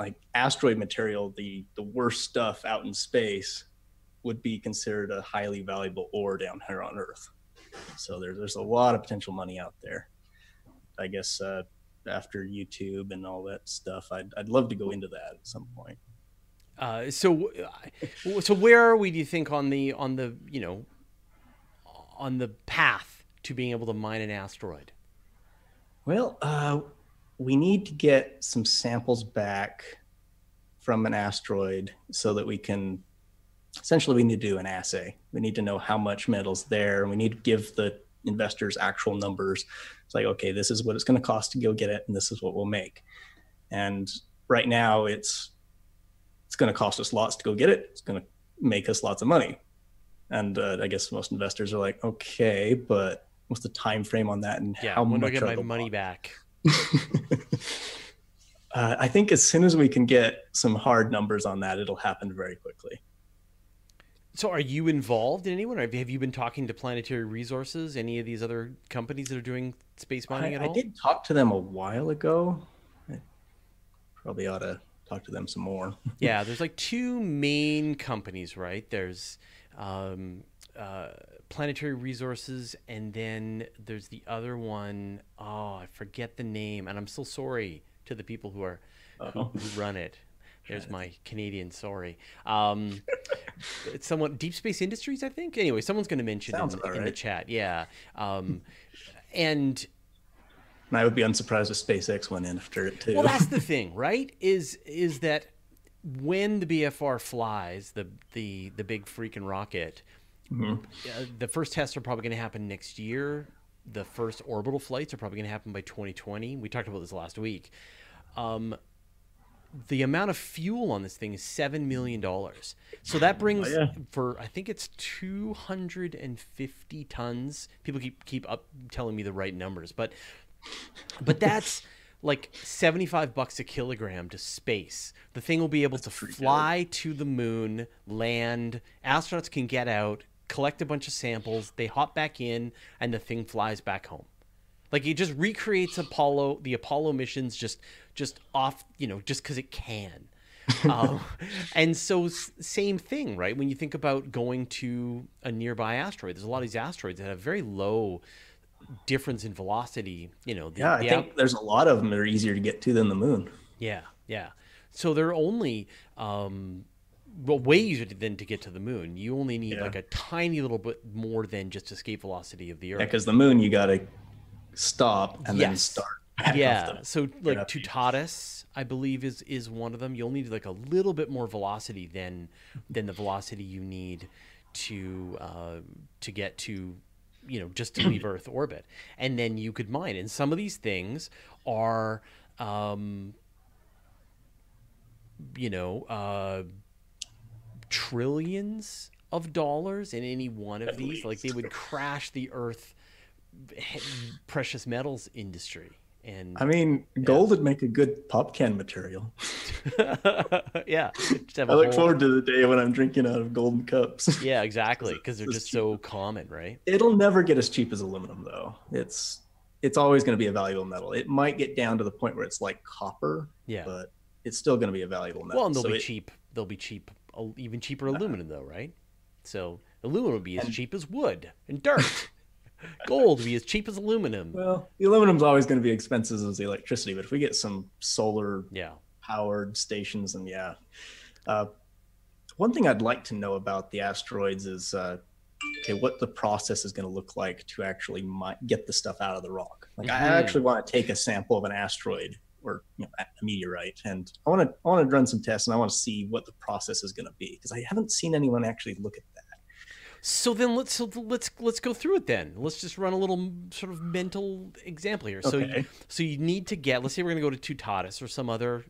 [0.00, 3.66] like asteroid material, the the worst stuff out in space
[4.22, 7.28] would be considered a highly valuable ore down here on Earth.
[7.96, 10.08] So there's there's a lot of potential money out there.
[10.98, 11.62] I guess uh,
[12.08, 15.66] after YouTube and all that stuff, I'd I'd love to go into that at some
[15.76, 15.98] point.
[16.78, 19.10] Uh, so, uh, so where are we?
[19.10, 20.86] Do you think on the on the you know
[22.16, 24.92] on the path to being able to mine an asteroid?
[26.06, 26.80] Well, uh,
[27.38, 29.84] we need to get some samples back
[30.80, 33.02] from an asteroid so that we can
[33.80, 35.16] essentially we need to do an assay.
[35.32, 38.76] We need to know how much metal's there, and we need to give the investors
[38.80, 39.64] actual numbers.
[40.04, 42.16] It's like, okay, this is what it's going to cost to go get it, and
[42.16, 43.02] this is what we'll make.
[43.70, 44.10] And
[44.48, 45.50] right now, it's
[46.46, 47.88] it's going to cost us lots to go get it.
[47.92, 48.26] It's going to
[48.60, 49.58] make us lots of money.
[50.30, 54.40] And uh, I guess most investors are like, okay, but what's the time frame on
[54.42, 55.92] that, and Yeah, how when do I get my money lots?
[55.92, 56.30] back?
[58.72, 61.96] Uh, I think as soon as we can get some hard numbers on that, it'll
[61.96, 63.00] happen very quickly.
[64.34, 65.78] So, are you involved in anyone?
[65.78, 69.42] Or have you been talking to Planetary Resources, any of these other companies that are
[69.42, 70.70] doing space mining I, at all?
[70.70, 72.66] I did talk to them a while ago.
[73.10, 73.18] I
[74.14, 75.94] probably ought to talk to them some more.
[76.20, 78.88] yeah, there's like two main companies, right?
[78.88, 79.38] There's
[79.76, 80.44] um,
[80.78, 81.08] uh,
[81.48, 85.22] Planetary Resources, and then there's the other one.
[85.38, 88.80] Oh, I forget the name, and I'm so sorry to the people who are
[89.32, 90.18] who, who run it.
[90.70, 92.18] There's my Canadian sorry.
[92.46, 93.02] Um,
[93.92, 95.58] it's somewhat Deep Space Industries, I think.
[95.58, 97.48] Anyway, someone's going to mention Sounds in, in the chat.
[97.48, 98.62] Yeah, um,
[99.34, 99.86] and
[100.88, 103.14] And I would be unsurprised if SpaceX went in after it too.
[103.14, 104.34] well, that's the thing, right?
[104.40, 105.46] Is is that
[106.22, 110.02] when the BFR flies the the the big freaking rocket,
[110.50, 110.82] Mhm.
[110.82, 113.46] uh, the first tests are probably going to happen next year.
[113.92, 116.56] The first orbital flights are probably going to happen by 2020.
[116.56, 117.70] We talked about this last week.
[118.36, 118.76] Um,
[119.88, 122.74] the amount of fuel on this thing is seven million dollars.
[123.02, 123.92] So that oh, brings Oh, yeah.
[124.10, 127.68] for I think it's two hundred and fifty tons.
[127.84, 130.12] People keep keep up telling me the right numbers, but
[131.20, 131.82] but that's
[132.22, 135.14] like 75 bucks a kilogram to space.
[135.32, 136.38] The thing will be able to pretty good.
[136.38, 141.86] fly to the moon, land, astronauts can get out, collect a bunch of samples, they
[141.86, 144.26] hop back in and the thing flies back home.
[144.92, 147.78] Like it just recreates Apollo, the Apollo missions just
[148.14, 150.28] just off, you know, just cuz it can.
[150.90, 151.20] um,
[151.74, 153.56] and so same thing, right?
[153.56, 157.18] When you think about going to a nearby asteroid, there's a lot of these asteroids
[157.18, 158.20] that have very low
[159.06, 160.30] difference in velocity.
[160.44, 162.54] You know, the, yeah, I think out- there's a lot of them that are easier
[162.54, 163.50] to get to than the moon.
[163.78, 164.50] yeah, yeah.
[164.92, 166.84] So they're only um,
[167.44, 169.16] well, way easier to- than to get to the moon.
[169.16, 169.82] You only need Yeah.
[169.82, 173.00] like a tiny little bit more than just escape velocity of the Yeah, Earth.
[173.00, 174.00] because the moon you got to
[174.74, 176.06] stop and then start.
[176.54, 177.68] Yeah, so like.
[177.68, 180.14] Toutatis, I believe is is one of them.
[180.14, 182.48] You'll need like a little bit more velocity than
[182.88, 184.26] than the velocity you need
[184.72, 185.76] to uh,
[186.20, 186.96] to get to
[187.46, 188.86] you know just to leave Earth orbit,
[189.18, 190.16] and then you could mine.
[190.16, 191.28] And some of these things
[191.66, 192.22] are,
[192.58, 193.34] um,
[195.56, 196.62] you know, uh,
[197.90, 201.24] trillions of dollars in any one of At these.
[201.24, 202.94] Like they would crash the Earth
[204.46, 205.90] precious metals industry.
[206.22, 209.32] And I mean, gold would make a good pop can material.
[210.86, 211.10] yeah,
[211.56, 214.42] I look whole- forward to the day when I'm drinking out of golden cups.
[214.42, 216.78] Yeah, exactly, because they're just so common, right?
[216.84, 218.76] It'll never get as cheap as aluminum, though.
[218.92, 219.40] It's
[219.82, 221.12] it's always going to be a valuable metal.
[221.12, 223.84] It might get down to the point where it's like copper, Yeah.
[223.86, 224.12] but
[224.44, 225.58] it's still going to be a valuable metal.
[225.60, 226.30] Well, and they'll So be it- cheap.
[226.52, 228.18] They'll be cheap, uh, even cheaper uh-huh.
[228.18, 228.92] aluminum, though, right?
[229.44, 232.28] So aluminum would be as And- cheap as wood and dirt.
[233.06, 234.52] Gold would be as cheap as aluminum.
[234.52, 237.54] Well, the aluminum's always going to be expensive as the electricity, but if we get
[237.54, 238.92] some solar Yeah.
[239.22, 240.74] powered stations, and yeah.
[241.46, 241.66] Uh,
[242.56, 245.18] one thing I'd like to know about the asteroids is uh,
[245.84, 249.20] okay, what the process is going to look like to actually mi- get the stuff
[249.20, 249.88] out of the rock.
[249.96, 250.30] Like, I Mhm.
[250.30, 254.30] actually want to take a sample of an asteroid or you know, a meteorite, and
[254.46, 256.44] I want to I want to run some tests, and I want to see what
[256.44, 259.39] the process is going to be because I haven't seen anyone actually look at that.
[260.22, 262.52] So then let's so let's let's go through it then.
[262.56, 265.42] Let's just run a little sort of mental example here.
[265.42, 265.86] So you, Okay.
[266.08, 267.02] so you need to get.
[267.02, 268.84] Let's say we're going to go to Toutatis or some other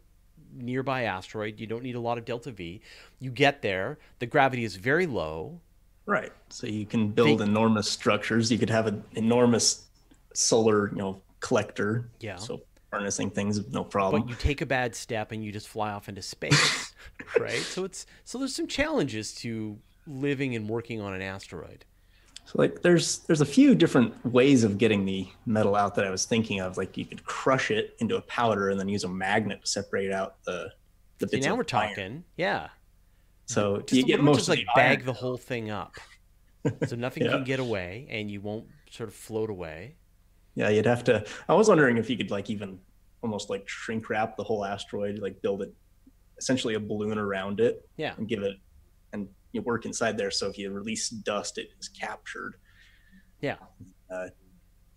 [0.52, 1.60] nearby asteroid.
[1.60, 2.80] You don't need a lot of delta V.
[3.20, 3.98] You get there.
[4.18, 5.60] The gravity is very low.
[6.06, 6.32] Right.
[6.48, 8.50] So you can build enormous structures.
[8.50, 9.86] You could have an enormous
[10.34, 12.08] solar, you know, collector.
[12.18, 12.36] Yeah.
[12.36, 12.62] So
[12.92, 14.22] harnessing things, no problem.
[14.22, 16.92] but you take a bad step and you just fly off into space
[17.38, 21.84] right so it's so there's some challenges to living and working on an asteroid
[22.46, 26.10] So like there's there's a few different ways of getting the metal out that I
[26.10, 26.76] was thinking of.
[26.76, 30.10] Like you could crush it into a powder and then use a magnet to separate
[30.12, 30.70] out the
[31.18, 31.44] the bits.
[31.44, 31.88] See, now of we're iron.
[31.94, 32.68] talking yeah
[33.46, 35.94] So just you get most just like the bag the whole thing up
[36.86, 37.32] so nothing Yeah.
[37.32, 39.96] can get away and you won't sort of float away
[40.54, 41.24] Yeah, you'd have to.
[41.48, 42.78] I was wondering if you could like even
[43.22, 45.72] almost like shrink wrap the whole asteroid, like build it
[46.38, 48.56] essentially a balloon around it yeah and give it
[49.12, 50.30] and you work inside there.
[50.30, 52.56] So if you release dust, it is captured.
[53.40, 53.56] yeah
[54.10, 54.28] Uh,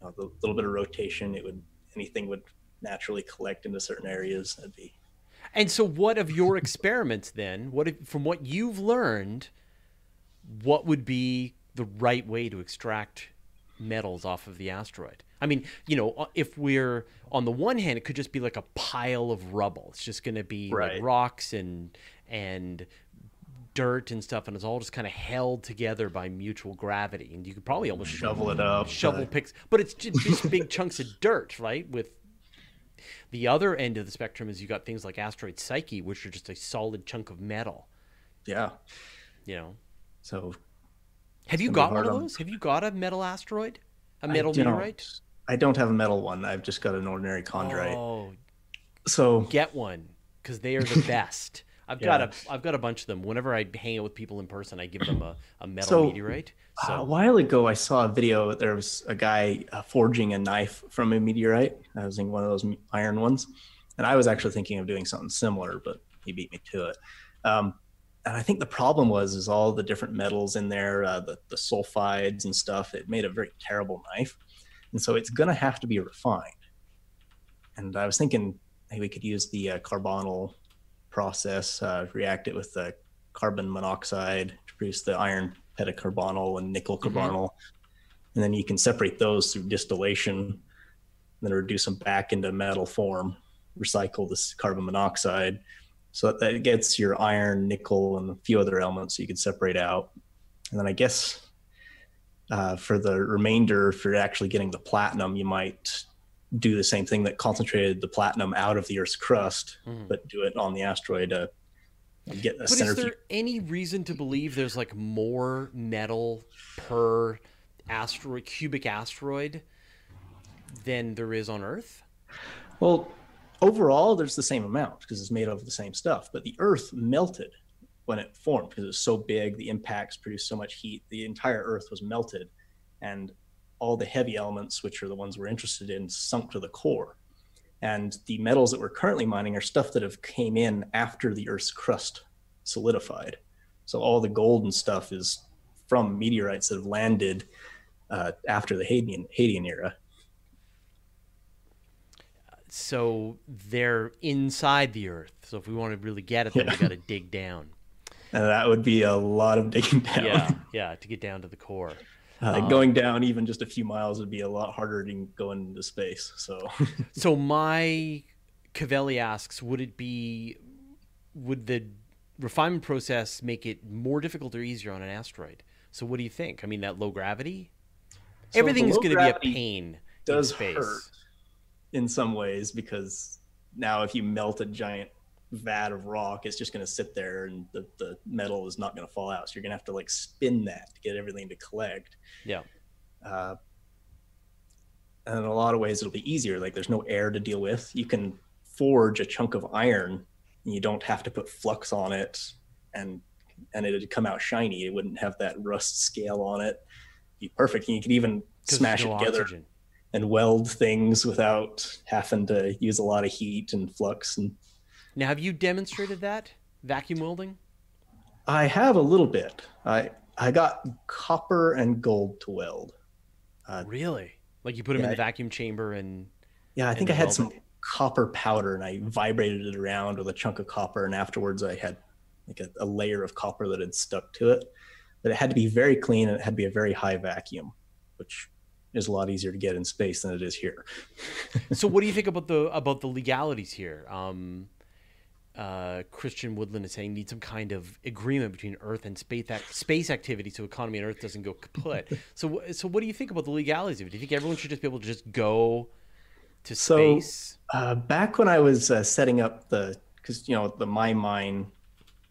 [0.02, 1.62] the little bit of rotation, it would
[1.96, 2.44] anything would
[2.82, 4.56] naturally collect into certain areas.
[4.56, 4.94] That'd be
[5.54, 9.50] and so what of your experiments then what if, from what you've learned
[10.63, 13.30] what would be the right way to extract
[13.80, 17.78] metals off of the asteroid i mean you know uh, if we're on the one
[17.78, 20.70] hand it could just be like a pile of rubble it's just going to be
[20.72, 22.86] like rocks and and
[23.73, 27.47] dirt and stuff and it's all just kind of held together by mutual gravity and
[27.47, 28.88] you could probably almost shovel it up.
[28.88, 32.09] shovel uh, picks but it's just, just big chunks of dirt right with
[33.31, 36.29] the other end of the spectrum is you got things like asteroid Psyche, which are
[36.29, 37.88] just a solid chunk of metal.
[38.45, 38.69] Yeah.
[39.45, 39.75] You know.
[40.21, 40.53] So
[41.47, 42.38] have you got one of on- those?
[42.38, 43.79] Have you got a metal asteroid?
[44.21, 45.05] a metal don't- meteorite?
[45.49, 46.45] I don't have a metal one.
[46.45, 47.93] I've just got an ordinary chondrite.
[47.95, 48.31] Oh,
[49.05, 50.07] So get one
[50.41, 51.63] because they are the best.
[51.88, 53.24] I've got a I've got a bunch of them.
[53.24, 56.06] Whenever I hang out with people in person, I give them a, a metal So,
[56.06, 56.54] meteorite.
[56.88, 58.54] Uh, a while ago, I saw a video.
[58.54, 61.78] There was a guy uh, forging a knife from a meteorite.
[61.96, 63.48] I was in one of those iron ones,
[63.98, 66.98] and I was actually thinking of doing something similar, but he beat me to it.
[67.43, 67.76] Um,
[68.26, 71.38] and I think the problem was is all the different metals in there, uh, the
[71.50, 72.93] the sulfides and stuff.
[72.93, 74.38] It made a very terrible knife,
[74.93, 76.54] and so it's gonna have to be refined.
[77.76, 78.58] And I was thinking
[78.98, 80.54] we could use the uh, carbonyl
[81.13, 82.93] process, uh, react it with the
[83.34, 87.13] carbon monoxide to produce the iron pentacarbonyl and nickel Mhm.
[87.13, 87.49] carbonyl.
[88.34, 92.86] And then you can separate those through distillation, and then reduce them back into metal
[92.86, 93.38] form,
[93.80, 95.60] recycle this carbon monoxide
[96.12, 99.78] so that, that gets your iron, nickel, and a few other elements you can separate
[99.78, 100.12] out.
[100.71, 101.39] And then I guess
[102.52, 106.06] uh, for the remainder, if you're actually getting the platinum, you might
[106.60, 110.08] do the same thing that concentrated the platinum out of the Earth's crust, Mhm.
[110.08, 111.50] but do it on the asteroid to
[112.42, 113.06] get a But is centrifuge.
[113.06, 116.46] there any reason to believe there's like more metal
[116.78, 117.39] per
[117.89, 119.63] asteroid, cubic asteroid,
[120.86, 122.04] than there is on Earth?
[122.80, 123.12] Well,
[123.62, 126.32] overall, there's the same amount because it's made of the same stuff.
[126.32, 127.52] But the Earth melted
[128.06, 129.58] when it formed because it was so big.
[129.58, 131.04] The impacts produced so much heat.
[131.10, 132.50] The entire Earth was melted,
[133.02, 133.32] and
[133.84, 137.17] all the heavy elements, which are the ones we're interested in, sunk to the core.
[137.82, 141.50] And the metals that we're currently mining are stuff that have came in after the
[141.50, 142.24] Earth's crust
[142.63, 143.36] solidified.
[143.86, 145.39] So all the gold and stuff is
[145.89, 147.43] from meteorites that have landed
[148.10, 149.96] uh, after the Hadean, Hadean era.
[152.69, 153.38] So
[153.69, 155.34] they're inside the Earth.
[155.43, 156.78] So if we want to really get at them, we Yeah.
[156.80, 157.69] got to dig down.
[158.32, 160.24] And that would be a lot of digging down.
[160.26, 161.91] Yeah, yeah, to get down to the core.
[162.43, 165.29] Uh, Um, going down even just a few miles would be a lot harder than
[165.36, 166.34] going into space.
[166.36, 166.60] So
[167.13, 168.23] So my
[168.73, 170.58] Cavelli asks, would it be,
[171.36, 171.86] would the
[172.39, 175.63] refinement process make it more difficult or easier on an asteroid?
[175.91, 176.63] So what do you think?
[176.63, 177.69] I mean, that low gravity,
[178.49, 180.77] So everything the is going to be a pain does in space.
[180.77, 181.01] hurt
[181.93, 183.38] in some ways because
[183.77, 185.10] now if you melt a giant
[185.54, 188.96] vat of rock, it's just going to sit there and the, the metal is not
[188.96, 189.48] going to fall out.
[189.48, 192.18] So you're going to have to like spin that to get everything to collect.
[192.44, 192.62] Yeah.
[193.26, 193.56] Uh,
[195.26, 196.60] and in a lot of ways, it'll be easier.
[196.60, 197.89] Like there's no air to deal with.
[197.94, 200.26] You can forge a chunk of iron
[200.66, 202.42] and you don't have to put flux on it
[202.94, 203.22] and
[203.76, 204.86] and it'd come out shiny.
[204.86, 206.82] It wouldn't have that rust scale on it.
[207.39, 207.88] Be perfect.
[207.88, 209.66] And you could even smash there's it together oxygen.
[210.13, 214.38] and weld things without having to use a lot of heat and flux.
[214.38, 214.54] And
[215.15, 216.52] Now, have you demonstrated that
[216.84, 217.58] vacuum welding?
[218.47, 219.62] I have a little bit.
[219.86, 222.93] I I got copper and gold to weld.
[223.67, 224.34] Uh, Really?
[224.63, 226.28] Like you put them in the vacuum chamber and
[226.76, 230.34] Yeah, I think I had some copper powder and I vibrated it around with a
[230.34, 231.97] chunk of copper, and afterwards I had
[232.47, 234.65] like a, a layer of copper that had stuck to it.
[235.21, 237.15] But it had to be very clean and it had to be a very high
[237.15, 237.71] vacuum,
[238.17, 238.49] which
[238.93, 240.86] is a lot easier to get in space than it is here.
[241.71, 244.06] so what do you think about the about the legalities here?
[244.10, 244.67] Um,
[245.58, 249.63] uh, Christian Woodland is saying need some kind of agreement between Earth and space ac-
[249.70, 252.08] space activity so economy on Earth doesn't go kaput.
[252.34, 254.10] so so what do you think about the legalities of it?
[254.12, 255.89] Do you think everyone should just be able to just go
[256.63, 257.58] to So- space?
[257.74, 261.68] Uh, back when I was uh, setting up the, because you know the my mine,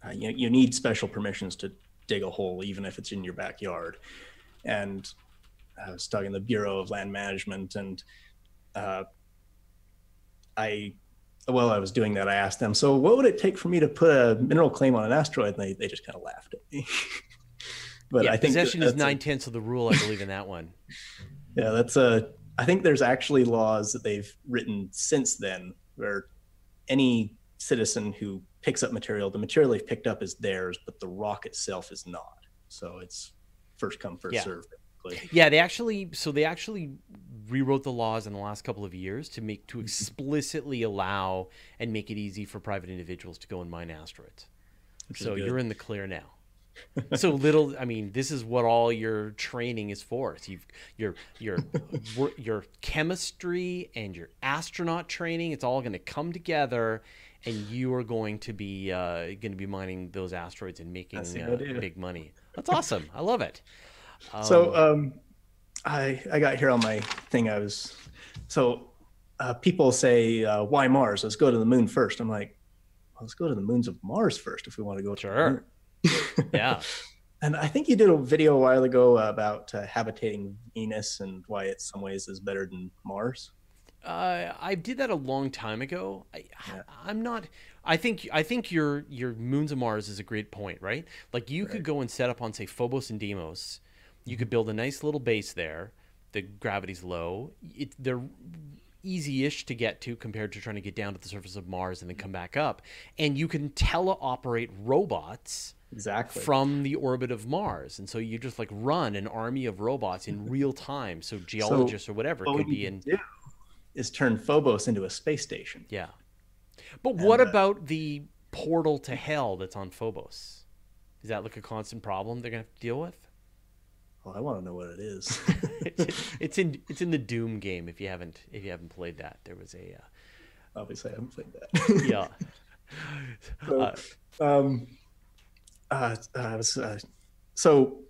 [0.04, 1.72] uh, you you need special permissions to
[2.08, 3.96] dig a hole, even if it's in your backyard.
[4.64, 5.08] And
[5.84, 8.02] I was talking to the Bureau of Land Management, and
[8.74, 9.04] uh,
[10.56, 10.94] I,
[11.46, 13.80] while I was doing that, I asked them, so what would it take for me
[13.80, 15.54] to put a mineral claim on an asteroid?
[15.54, 16.86] And they, they just kind of laughed at me.
[18.10, 19.88] but yeah, I think possession is nine tenths of the rule.
[19.88, 20.72] I believe in that one.
[21.56, 22.30] yeah, that's a.
[22.58, 26.26] I think there's actually laws that they've written since then where
[26.88, 31.08] any citizen who picks up material, the material they've picked up is theirs, but the
[31.08, 32.38] rock itself is not.
[32.68, 33.32] So it's
[33.78, 34.42] first come, first Yeah.
[34.42, 34.64] serve.
[35.04, 35.28] Basically.
[35.32, 36.92] Yeah, they actually so they actually
[37.48, 41.48] rewrote the laws in the last couple of years to make to explicitly allow
[41.78, 44.46] and make it easy for private individuals to go and mine asteroids.
[45.08, 46.24] Which So you're in the clear now.
[47.14, 50.36] so little I mean this is what all your training is for.
[50.38, 51.58] So you've your your
[52.38, 57.02] your chemistry and your astronaut training it's all going to come together
[57.44, 61.18] and you are going to be uh, going to be mining those asteroids and making
[61.18, 62.32] uh, big money.
[62.54, 63.08] That's awesome.
[63.14, 63.62] I love it.
[64.42, 65.14] So um,
[65.84, 67.00] I I got here on my
[67.30, 67.48] thing.
[67.48, 67.96] I was
[68.48, 68.90] so
[69.40, 71.24] uh, people say, uh, "Why Mars?
[71.24, 72.20] Let's go to the moon first.
[72.20, 72.56] I'm like,
[73.14, 75.64] well, "Let's go to the moons of Mars first if we want to go." Sure.
[76.52, 76.80] yeah.
[77.44, 81.42] And I think you did a video a while ago about uh, habitating Venus and
[81.48, 83.50] why it some ways is better than Mars.
[84.04, 86.26] Uh, I did that a long time ago.
[86.32, 86.82] I, Yeah.
[87.04, 87.48] I'm not.
[87.84, 91.04] I think I think your your moons of Mars is a great point, right?
[91.32, 93.80] Like you could go and set up on say Phobos and Deimos.
[94.24, 95.92] You could build a nice little base there.
[96.32, 97.52] The gravity's low.
[97.62, 98.22] It, they're
[99.02, 102.02] easy-ish to get to compared to trying to get down to the surface of Mars
[102.02, 102.82] and then come back up.
[103.18, 106.40] And you can teleoperate robots Exactly.
[106.42, 110.26] from the orbit of Mars, and so you just like run an army of robots
[110.26, 111.20] in real time.
[111.20, 113.02] So geologists or whatever could be in.
[113.94, 115.84] is turn Phobos into a space station.
[115.90, 116.06] Yeah.
[117.02, 120.64] But what uh, about the portal to hell that's on Phobos?
[121.22, 123.16] Is that like a constant problem they're gonna have to deal with?
[124.24, 125.40] Well, I want to know what it is.
[125.84, 127.88] it's, it's in it's in the Doom game.
[127.88, 130.04] If you haven't if you haven't played that, there was a uh,
[130.80, 132.06] Obviously, I haven't played that.
[132.08, 132.28] yeah.
[133.66, 133.94] So,
[134.40, 134.86] um,
[135.90, 136.98] uh, uh, was, uh,
[137.54, 138.00] so,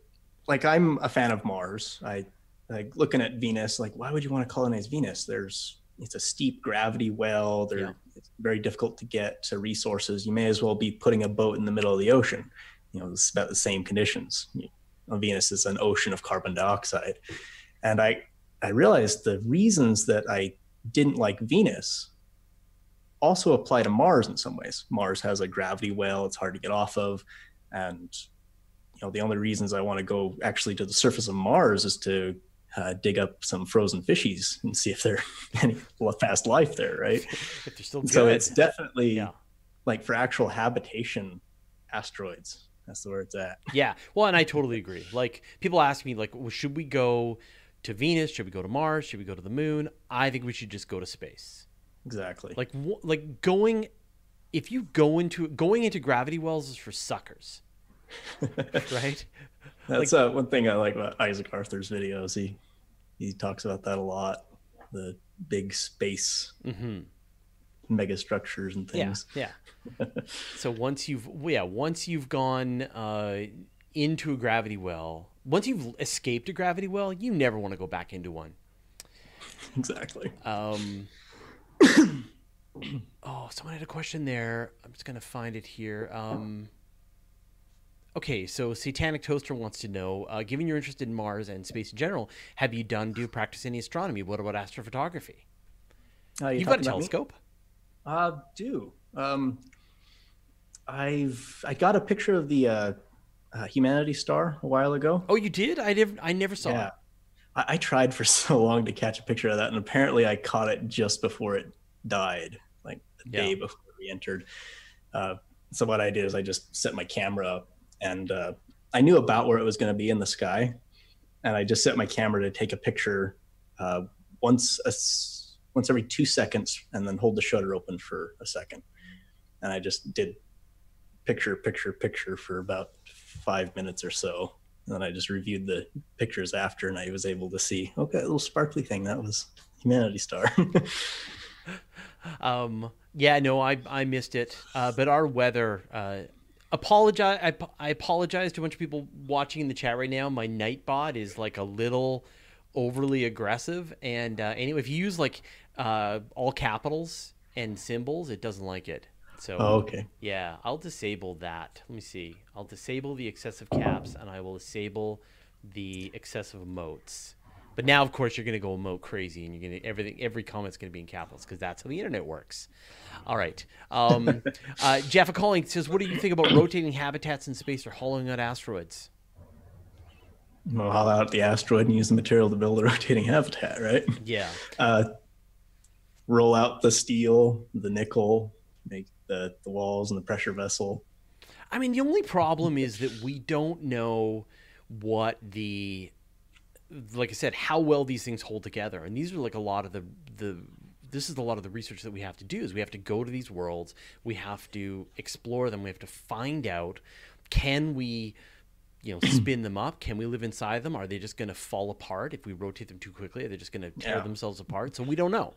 [0.48, 2.00] like, I'm a fan of Mars.
[2.04, 2.24] I
[2.68, 3.78] like looking at Venus.
[3.78, 5.24] Like, why would you want to colonize Venus?
[5.24, 7.66] There's it's a steep gravity well.
[7.66, 7.90] There, Yeah.
[8.16, 10.26] it's very difficult to get to resources.
[10.26, 12.50] You may as well be putting a boat in the middle of the ocean.
[12.92, 14.48] You know, it's about the same conditions.
[14.54, 14.68] You-
[15.10, 17.18] On Venus, is an ocean of carbon dioxide,
[17.82, 18.22] and I
[18.62, 20.54] I realized the reasons that I
[20.92, 22.10] didn't like Venus
[23.20, 24.84] also apply to Mars in some ways.
[24.90, 27.24] Mars has a gravity well; it's hard to get off of,
[27.72, 28.08] and
[28.94, 31.84] you know the only reasons I want to go actually to the surface of Mars
[31.84, 32.36] is to
[32.76, 35.18] uh, dig up some frozen fishies and see if there
[35.62, 35.76] any
[36.20, 37.24] fast life there, right?
[37.30, 38.10] If they're still good.
[38.10, 39.30] So it's definitely Yeah.
[39.84, 41.40] like for actual habitation,
[41.92, 42.68] asteroids.
[42.92, 43.58] That's where it's at.
[43.72, 43.94] Yeah.
[44.14, 45.06] Well, and I totally agree.
[45.14, 47.38] Like people ask me, like, well, should we go
[47.84, 48.30] to Venus?
[48.30, 49.06] Should we go to Mars?
[49.06, 49.88] Should we go to the Moon?
[50.10, 51.66] I think we should just go to space.
[52.04, 52.52] Exactly.
[52.56, 53.88] Like, wh- like going.
[54.52, 57.62] If you go into going into gravity wells is for suckers,
[58.92, 59.24] right?
[59.88, 62.34] That's uh, one thing I like about Isaac Arthur's videos.
[62.34, 62.58] He
[63.18, 64.44] he talks about that a lot.
[64.92, 65.16] The
[65.48, 67.00] big space Mm-hmm.
[67.88, 69.26] Mega structures and things.
[69.34, 69.50] Yeah,
[69.98, 70.06] yeah.
[70.56, 73.44] so once you've yeah, once you've gone uh,
[73.94, 77.86] into a gravity well, once you've escaped a gravity well, you never want to go
[77.86, 78.54] back into one.
[79.76, 80.32] Exactly.
[80.44, 81.08] Um,
[83.22, 84.72] oh, someone had a question there.
[84.84, 86.08] I'm just gonna find it here.
[86.12, 86.68] Um,
[88.16, 91.92] okay, so Satanic Toaster wants to know, uh, given your interest in Mars and space
[91.92, 94.22] in general, have you done do you practice any astronomy?
[94.22, 95.44] What about astrophotography?
[96.40, 97.32] Uh, you You've got a telescope.
[97.32, 97.38] me?
[98.04, 98.92] Uh, do.
[99.16, 99.58] Um,
[100.88, 102.92] I've I got a picture of the uh,
[103.52, 105.22] uh, Humanity Star a while ago.
[105.28, 105.78] Oh, you did?
[105.78, 106.86] I never, I never saw yeah.
[106.86, 106.92] it.
[107.56, 110.36] I, I tried for so long to catch a picture of that, and apparently I
[110.36, 111.66] caught it just before it
[112.06, 113.40] died, like the Yeah.
[113.42, 114.44] day before we entered.
[115.14, 115.34] Uh,
[115.72, 117.68] so what I did is I just set my camera up,
[118.00, 118.52] and uh,
[118.92, 120.74] I knew about where it was going to be in the sky,
[121.44, 123.36] and I just set my camera to take a picture
[123.78, 124.02] uh,
[124.42, 124.92] once a
[125.74, 128.82] once every two seconds, and then hold the shutter open for a second,
[129.62, 130.36] and I just did
[131.24, 134.54] picture, picture, picture for about five minutes or so.
[134.86, 135.86] And then I just reviewed the
[136.18, 139.46] pictures after, and I was able to see, okay, a little sparkly thing that was
[139.80, 140.52] Humanity Star.
[142.40, 144.56] Um, yeah, no, I I missed it.
[144.74, 145.82] Uh, but our weather.
[145.92, 146.22] Uh,
[146.70, 147.38] apologize.
[147.42, 150.28] I, I apologize to a bunch of people watching in the chat right now.
[150.28, 152.24] My Nightbot is like a little
[152.74, 155.42] overly aggressive, and uh, anyway, if you use like
[155.78, 159.08] uh, all capitals and symbols, it doesn't like it.
[159.38, 160.06] So oh, okay.
[160.20, 161.82] yeah, I'll disable that.
[161.88, 162.36] Let me see.
[162.54, 165.20] I'll disable the excessive caps, and I will disable
[165.74, 167.34] the excessive emotes.
[167.74, 170.20] But now, of course, you're going to go emote crazy, and you're going to everything.
[170.20, 172.68] Every comment's going to be in capitals because that's how the internet works.
[173.26, 173.64] All right.
[173.90, 174.42] Um,
[174.82, 178.28] uh, Jeff calling says, "What do you think about rotating habitats in space or hollowing
[178.28, 179.10] out asteroids?"
[180.70, 184.04] We'll haul out the asteroid and use the material to build a rotating habitat, right?
[184.24, 184.48] Yeah.
[184.78, 185.04] Uh,
[186.28, 188.54] roll out the steel, the nickel,
[188.88, 191.04] make the, the walls and the pressure vessel.
[191.70, 194.46] I mean, the only problem is that we don't know
[194.88, 196.12] what the,
[197.14, 199.04] like I said, how well these things hold together.
[199.04, 200.04] And these are like a lot of the
[200.36, 200.58] the.
[201.10, 202.62] This is a lot of the research that we have to do.
[202.62, 203.94] Is we have to go to these worlds,
[204.24, 207.00] we have to explore them, we have to find out,
[207.50, 208.34] can we
[209.02, 210.00] you know, spin them up?
[210.00, 210.94] Can we live inside them?
[210.96, 213.44] Are they just going to fall apart if we rotate them too quickly?
[213.44, 214.22] Are they just going to tear Yeah.
[214.22, 214.94] themselves apart?
[214.96, 215.54] So we don't know.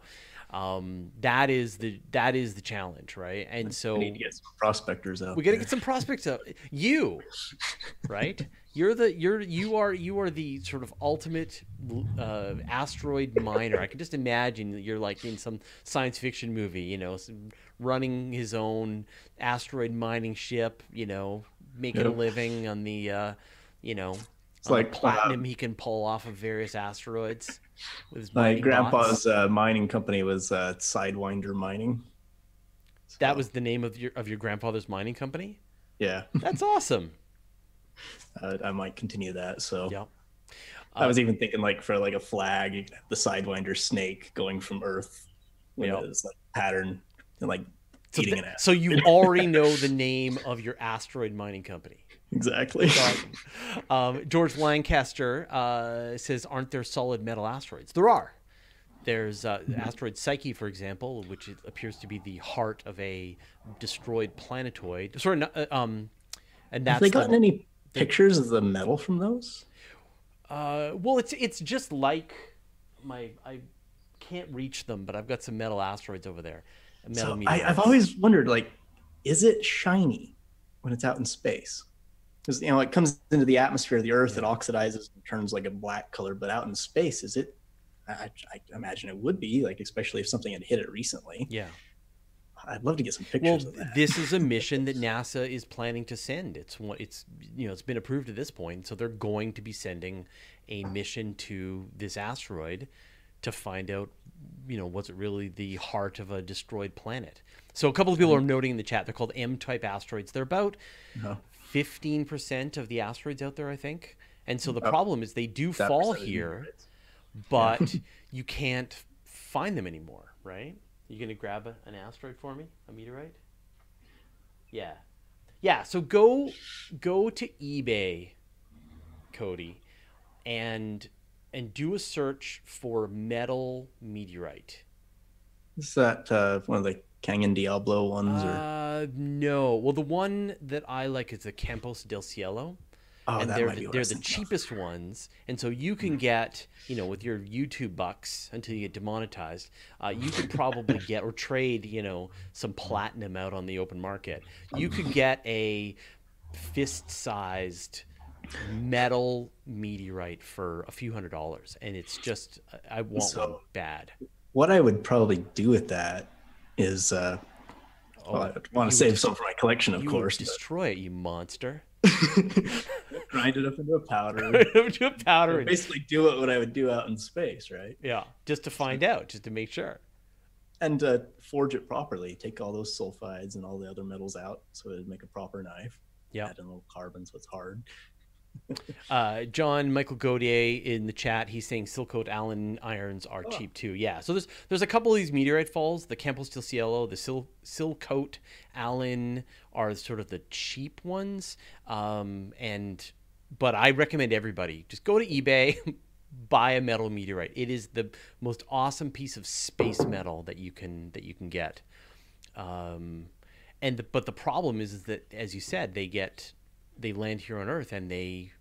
[0.52, 3.48] Um, that is the that is the challenge, right?
[3.50, 5.36] And so We need to get some prospectors out.
[5.38, 6.42] we got to get some prospects out.
[6.72, 7.22] You,
[8.08, 8.46] right?
[8.74, 11.64] You're the you're you are you are the sort of ultimate
[12.18, 13.80] uh, asteroid miner.
[13.80, 17.18] I can just imagine that you're like in some science fiction movie, you know,
[17.80, 19.06] running his own
[19.40, 21.46] asteroid mining ship, you know,
[21.78, 23.34] making a living on the, uh,
[23.82, 24.12] you know,
[24.58, 27.60] It's on the like, uh, platinum he can pull off of various asteroids
[28.12, 32.04] with his My grandpa's uh, mining company was uh, Sidewinder Mining.
[33.20, 35.60] That was the name of your of your grandfather's mining company.
[36.00, 37.12] Yeah, That's awesome.
[38.42, 39.62] uh, I might continue that.
[39.62, 40.08] So Yep.
[40.98, 44.84] I was even thinking like for like a flag, you the Sidewinder snake going from
[44.84, 45.28] Earth
[45.78, 46.04] with Yep.
[46.04, 47.02] this like pattern
[47.40, 47.62] and like
[48.16, 51.98] So, eating th- an so you already know the name of your asteroid mining company.
[52.32, 52.90] Exactly.
[53.90, 57.92] Um, George Lancaster uh, says, "Aren't there solid metal asteroids?
[57.92, 58.34] There are.
[59.04, 59.80] There's uh, Mm-hmm.
[59.80, 63.38] asteroid Psyche, for example, which appears to be the heart of a
[63.80, 65.20] destroyed planetoid.
[65.22, 66.10] Sorry, uh, um,
[66.72, 69.66] and that's Have they the- gotten any pictures of the metal from those?
[70.50, 72.34] Uh, well, it's it's just like
[73.04, 73.60] my I
[74.20, 76.64] can't reach them, but I've got some metal asteroids over there.
[77.14, 78.72] So I, I've always wondered, like,
[79.24, 80.36] is it shiny
[80.82, 81.84] when it's out in space?
[82.42, 85.52] Because you know it comes into the atmosphere of the Earth, it oxidizes and turns
[85.54, 86.36] like a black color.
[86.36, 87.56] But out in space, is it?
[88.08, 91.48] I, I imagine it would be like, especially if something had hit it recently.
[91.50, 91.68] yeah.
[92.68, 93.94] I'd love to get some Well, pictures of that.
[93.94, 96.58] this is a mission that NASA is planning to send.
[96.58, 96.78] It's.
[97.00, 97.26] It's
[97.56, 100.28] you know it's been approved at this point, so they're going to be sending
[100.70, 102.88] a mission to this asteroid
[103.44, 104.10] to find out,
[104.68, 107.42] you know, was it really the heart of a destroyed planet?
[107.74, 110.32] So a couple of people are noting in the chat they're called M-type asteroids.
[110.32, 110.78] They're about
[111.18, 111.36] Uh-huh.
[111.52, 114.18] fifteen percent of the asteroids out there, I think.
[114.48, 116.70] And so the Oh, problem is they do fall here
[117.50, 118.00] but
[118.32, 120.78] you can't find them anymore, right?
[121.08, 123.36] You gonna grab a, an asteroid for me, a meteorite?
[124.72, 124.94] Yeah,
[125.62, 125.84] yeah.
[125.84, 126.56] So go
[127.00, 128.34] go to eBay,
[129.34, 129.82] Cody,
[130.46, 131.08] and
[131.56, 134.84] and do a search for metal meteorite.
[135.78, 138.44] Is that uh, one of the Canyon Diablo ones?
[138.44, 139.76] or Uh, no.
[139.76, 142.78] Well, the one that I like is the Campos del Cielo.
[143.28, 146.18] oh, and that they're might be the, they're the cheapest ones, and so you can
[146.18, 149.72] get you know with your YouTube bucks until you get demonetized,
[150.04, 154.00] uh, you could probably get or trade you know some platinum out on the open
[154.00, 154.44] market.
[154.76, 155.96] You could get a
[156.54, 158.04] fist-sized
[158.74, 164.12] metal meteorite for a few hundred dollars, and it's just I- want one So- bad.
[164.54, 166.28] What I would probably do with that
[166.78, 167.38] is, uh,
[168.26, 170.38] well, I want Oh, to save would some for my collection, of course.
[170.38, 171.84] but- destroy it, you monster.
[173.30, 174.64] grind it up into a powder.
[174.90, 175.60] Do a powder.
[175.60, 177.98] and- Basically, do it what I would do out in space, right?
[178.04, 180.00] Yeah, just to find out, just to make sure.
[180.82, 182.36] And uh, forge it properly.
[182.36, 185.64] Take all those sulfides and all the other metals out, so it'd make a proper
[185.64, 185.98] knife.
[186.32, 186.48] Yeah.
[186.48, 187.82] Add in a little carbon, so it's hard.
[189.08, 193.94] Uh, John Michael Gaudier in the chat, he's saying Sikhote-Alin irons are cheap too.
[193.94, 196.08] Yeah, so there's there's a couple of these meteorite falls.
[196.08, 198.40] The Campos del Cielo, the Sil- Silcoat
[198.76, 199.44] Allen
[199.74, 201.56] are sort of the cheap ones.
[201.86, 203.12] Um, and
[203.60, 205.78] but I recommend everybody just go to eBay,
[206.50, 207.52] buy a metal meteorite.
[207.56, 208.10] It is the
[208.42, 211.82] most awesome piece of space metal that you can that you can get.
[212.56, 213.28] Um,
[213.82, 216.54] and the, but the problem is, is that as you said, they get
[216.98, 218.52] they land here on Earth and they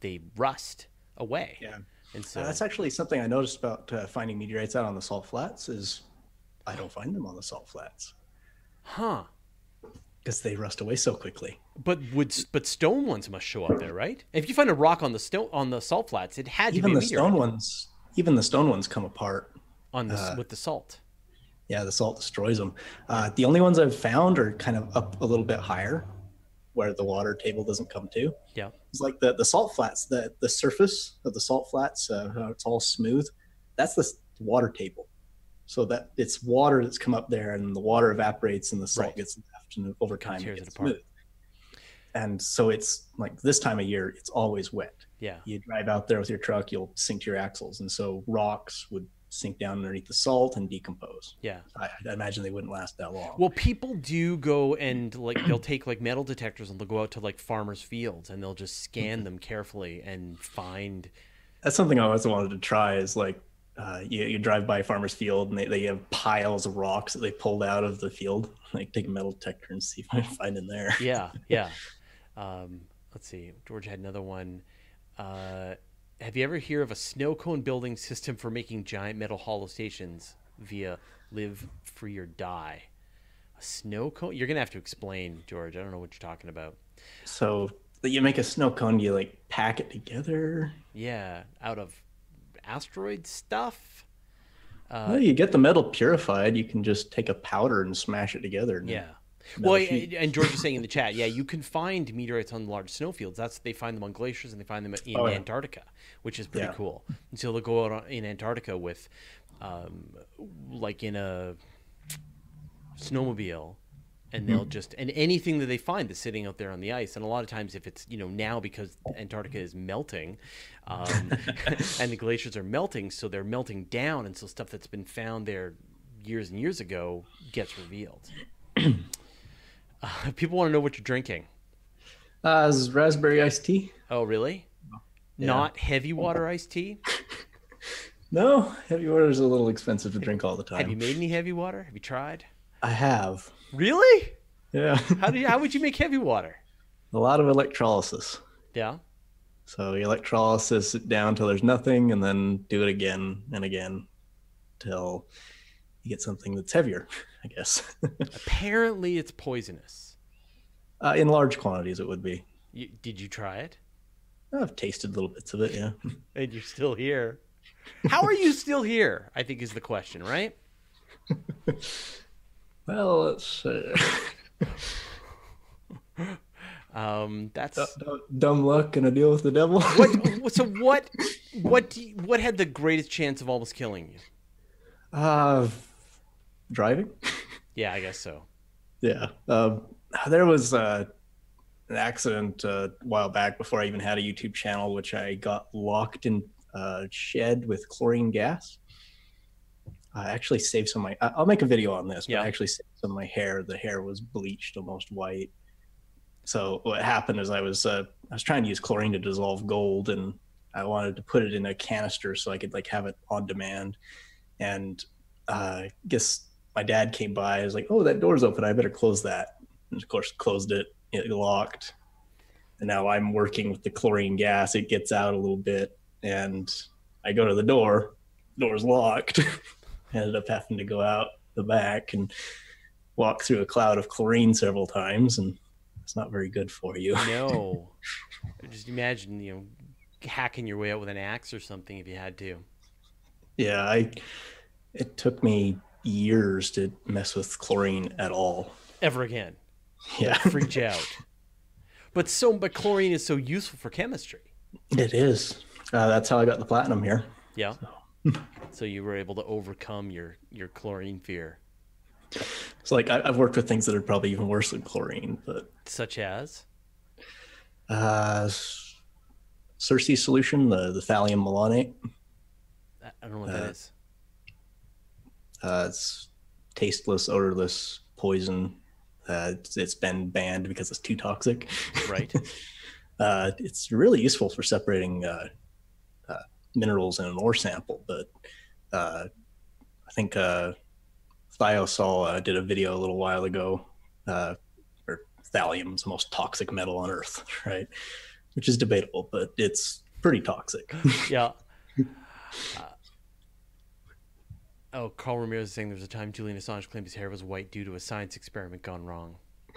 [0.00, 0.86] they rust
[1.16, 1.58] away.
[1.60, 1.78] Yeah.
[2.14, 5.02] And so Uh, that's actually something I noticed about uh, finding meteorites out on the
[5.02, 5.68] salt flats.
[5.68, 6.02] Is
[6.66, 8.14] I don't find them on the salt flats
[8.82, 9.24] huh.
[10.18, 11.58] because they rust away so quickly.
[11.82, 14.22] But would but stone ones must show up there, right?
[14.32, 16.78] If you find a rock on the stone on the salt flats, it had to
[16.78, 19.52] Even be a the stone ones, even the stone ones come apart.
[19.94, 21.00] on the uh, with the salt.
[21.68, 22.74] Yeah, the salt destroys them.
[23.08, 26.06] Uh, the only ones I've found are kind of up a little bit higher,
[26.74, 28.32] where the water table doesn't come to.
[28.54, 28.70] Yeah.
[28.90, 32.64] It's like the, the salt flats, the the surface of the salt flats, uh, it's
[32.64, 33.26] all smooth.
[33.76, 34.10] That's the
[34.40, 35.06] water table.
[35.66, 39.06] So that it's water that's come up there, and the water evaporates, and the salt
[39.08, 39.16] Right.
[39.16, 40.98] gets left, and over time it gets smooth.
[42.14, 44.94] And so it's like this time of year, it's always wet.
[45.18, 45.36] Yeah.
[45.46, 48.86] You drive out there with your truck, you'll sink to your axles, and so rocks
[48.90, 51.36] would sink down underneath the salt and decompose.
[51.40, 51.60] Yeah.
[51.74, 53.34] I, I imagine they wouldn't last that long.
[53.38, 57.12] Well, people do go and like they'll take like metal detectors and they'll go out
[57.12, 61.08] to like farmers' fields and they'll just scan them carefully and find
[61.62, 62.96] That's something I always wanted to try.
[62.96, 63.40] Is like
[63.78, 67.14] uh, you, you drive by a farmer's field and they, they have piles of rocks
[67.14, 68.50] that they pulled out of the field.
[68.74, 70.94] Like take a metal detector and see if I can find in there.
[71.00, 71.68] yeah, yeah.
[72.38, 72.80] Um,
[73.14, 73.52] let's see.
[73.68, 74.62] George had another one.
[75.18, 75.74] Uh,
[76.22, 79.66] have you ever hear of a snow cone building system for making giant metal hollow
[79.66, 80.98] stations via
[81.32, 82.84] live free or die?
[83.58, 84.34] A snow cone?
[84.34, 85.76] You're gonna have to explain, George.
[85.76, 86.76] I don't know what you're talking about.
[87.24, 87.70] So
[88.02, 90.72] you make a snow cone, you like pack it together.
[90.94, 91.94] Yeah, out of
[92.64, 94.04] asteroid stuff.
[94.90, 96.56] Uh, well, you get the metal purified.
[96.56, 98.78] You can just take a powder and smash it together.
[98.78, 99.08] and Yeah.
[99.60, 102.90] Well, and George was saying in the chat, yeah, you can find meteorites on large
[102.90, 103.36] snowfields.
[103.36, 105.34] That's they find them on glaciers and they find them in Oh, yeah.
[105.36, 105.82] Antarctica,
[106.22, 106.72] which is pretty Yeah.
[106.74, 107.04] cool.
[107.30, 109.08] And so they'll go out in Antarctica with,
[109.60, 110.16] um,
[110.70, 111.54] like in a
[112.98, 113.76] snowmobile,
[114.34, 114.46] and Mm-hmm.
[114.50, 117.16] they'll just and anything that they find that's sitting out there on the ice.
[117.16, 120.38] And a lot of times, if it's you know now because Antarctica is melting,
[120.86, 121.32] um,
[122.00, 125.44] and the glaciers are melting, so they're melting down, and so stuff that's been found
[125.46, 125.74] there
[126.24, 128.30] years and years ago gets revealed.
[130.02, 131.46] Uh, people want to know what you're drinking.
[132.44, 133.92] Uh, this is raspberry iced tea.
[134.10, 134.66] Oh, really?
[135.38, 135.46] Yeah.
[135.46, 136.98] Not heavy water iced tea?
[138.34, 140.78] No, heavy water is a little expensive to drink all the time.
[140.78, 141.82] Have you made any heavy water?
[141.82, 142.42] Have you tried?
[142.82, 143.50] I have.
[143.74, 144.30] Really?
[144.72, 146.56] Yeah, How do you, how would you make heavy water?
[147.12, 148.40] a lot of electrolysis.
[148.72, 148.96] Yeah.
[149.66, 154.06] So you electrolysis it down till there's nothing, and then do it again and again
[154.78, 155.26] till
[156.02, 157.06] you get something that's heavier.
[157.44, 160.16] I guess Apparently, it's poisonous.
[161.00, 162.44] uh, in large quantities it would be.
[162.72, 163.78] You, did you try it?
[164.52, 165.72] I've tasted little bits of it.
[165.72, 165.90] Yeah.
[166.36, 167.40] And you're still here.
[168.08, 169.30] How are you still here?
[169.34, 170.56] I think is the question, right?
[172.86, 173.96] Well, it's uh,
[176.94, 177.78] Um, that's
[178.36, 179.80] dumb luck and a deal with the devil.
[179.80, 180.52] what.
[180.52, 181.08] So what?
[181.62, 181.96] What?
[181.96, 184.18] You, what had the greatest chance of almost killing you?
[185.18, 185.68] Uh,
[186.72, 187.10] driving.
[187.74, 188.42] Yeah, I guess so.
[189.00, 189.28] Yeah.
[189.48, 189.82] Um,
[190.28, 191.04] there was uh,
[191.88, 195.34] an accident uh, a while back before I even had a YouTube channel, which I
[195.34, 196.42] got locked in
[196.74, 198.78] a shed with chlorine gas.
[200.14, 201.28] I actually saved some of my.
[201.36, 202.42] I'll make a video on this, but Yeah.
[202.42, 203.62] I actually saved some of my hair.
[203.62, 205.50] The hair was bleached almost white.
[206.44, 209.66] So what happened is I was uh, I was trying to use chlorine to dissolve
[209.66, 210.34] gold, and
[210.74, 213.46] I wanted to put it in a canister so I could like have it on
[213.46, 213.96] demand.
[214.60, 215.02] And
[215.48, 217.60] uh, I guess my dad came by.
[217.60, 218.64] I was like, "Oh, that door's open.
[218.64, 219.56] I better close that."
[219.90, 220.86] And of course, closed it.
[221.12, 221.94] It locked.
[222.80, 224.74] And now I'm working with the chlorine gas.
[224.74, 226.72] It gets out a little bit, and
[227.24, 228.14] I go to the door.
[228.58, 229.40] Door's locked.
[230.14, 232.32] Ended up having to go out the back and
[233.16, 235.58] walk through a cloud of chlorine several times, and
[236.02, 237.14] it's not very good for you.
[237.26, 237.90] No.
[238.70, 239.64] Just imagine, you know,
[240.22, 242.56] hacking your way out with an axe or something if you had to.
[243.56, 244.10] Yeah, I.
[244.94, 248.72] It took me years to mess with chlorine at all.
[249.00, 249.56] Ever again.
[250.18, 251.06] Yeah, Freak you out.
[252.14, 254.40] But so but chlorine is so useful for chemistry.
[254.90, 255.62] it is.
[255.92, 257.24] Uh, that's how I got the platinum here.
[257.56, 257.74] Yeah.
[258.70, 261.58] So you were able to overcome your your chlorine fear.
[262.80, 265.70] It's like I, I've worked with things that are probably even worse than chlorine, but
[265.84, 266.64] Such as
[267.90, 268.48] uh,
[269.78, 271.92] Clerici solution, the the thallium malonate,
[273.04, 273.91] I don't know what that Uh, is.
[275.62, 276.28] Uh, it's
[276.74, 278.76] tasteless, odorless poison.
[279.28, 281.68] Uh, it's, it's been banned because it's too toxic.
[282.08, 282.32] Right.
[283.20, 285.48] uh, it's really useful for separating uh,
[286.28, 286.42] uh,
[286.74, 288.30] minerals in an ore sample, but
[288.92, 289.24] uh,
[290.08, 290.72] I think uh,
[291.58, 293.86] Thoisoi uh, did a video a little while ago.
[294.26, 294.54] Uh,
[295.08, 295.22] or
[295.54, 297.86] thallium is the most toxic metal on Earth, right?
[298.54, 300.94] Which is debatable, but it's pretty toxic.
[301.30, 301.52] Yeah.
[304.92, 307.30] Uh, oh, Carl Ramirez is saying there was a time Julian Assange claimed his hair
[307.30, 309.36] was white due to a science experiment gone wrong.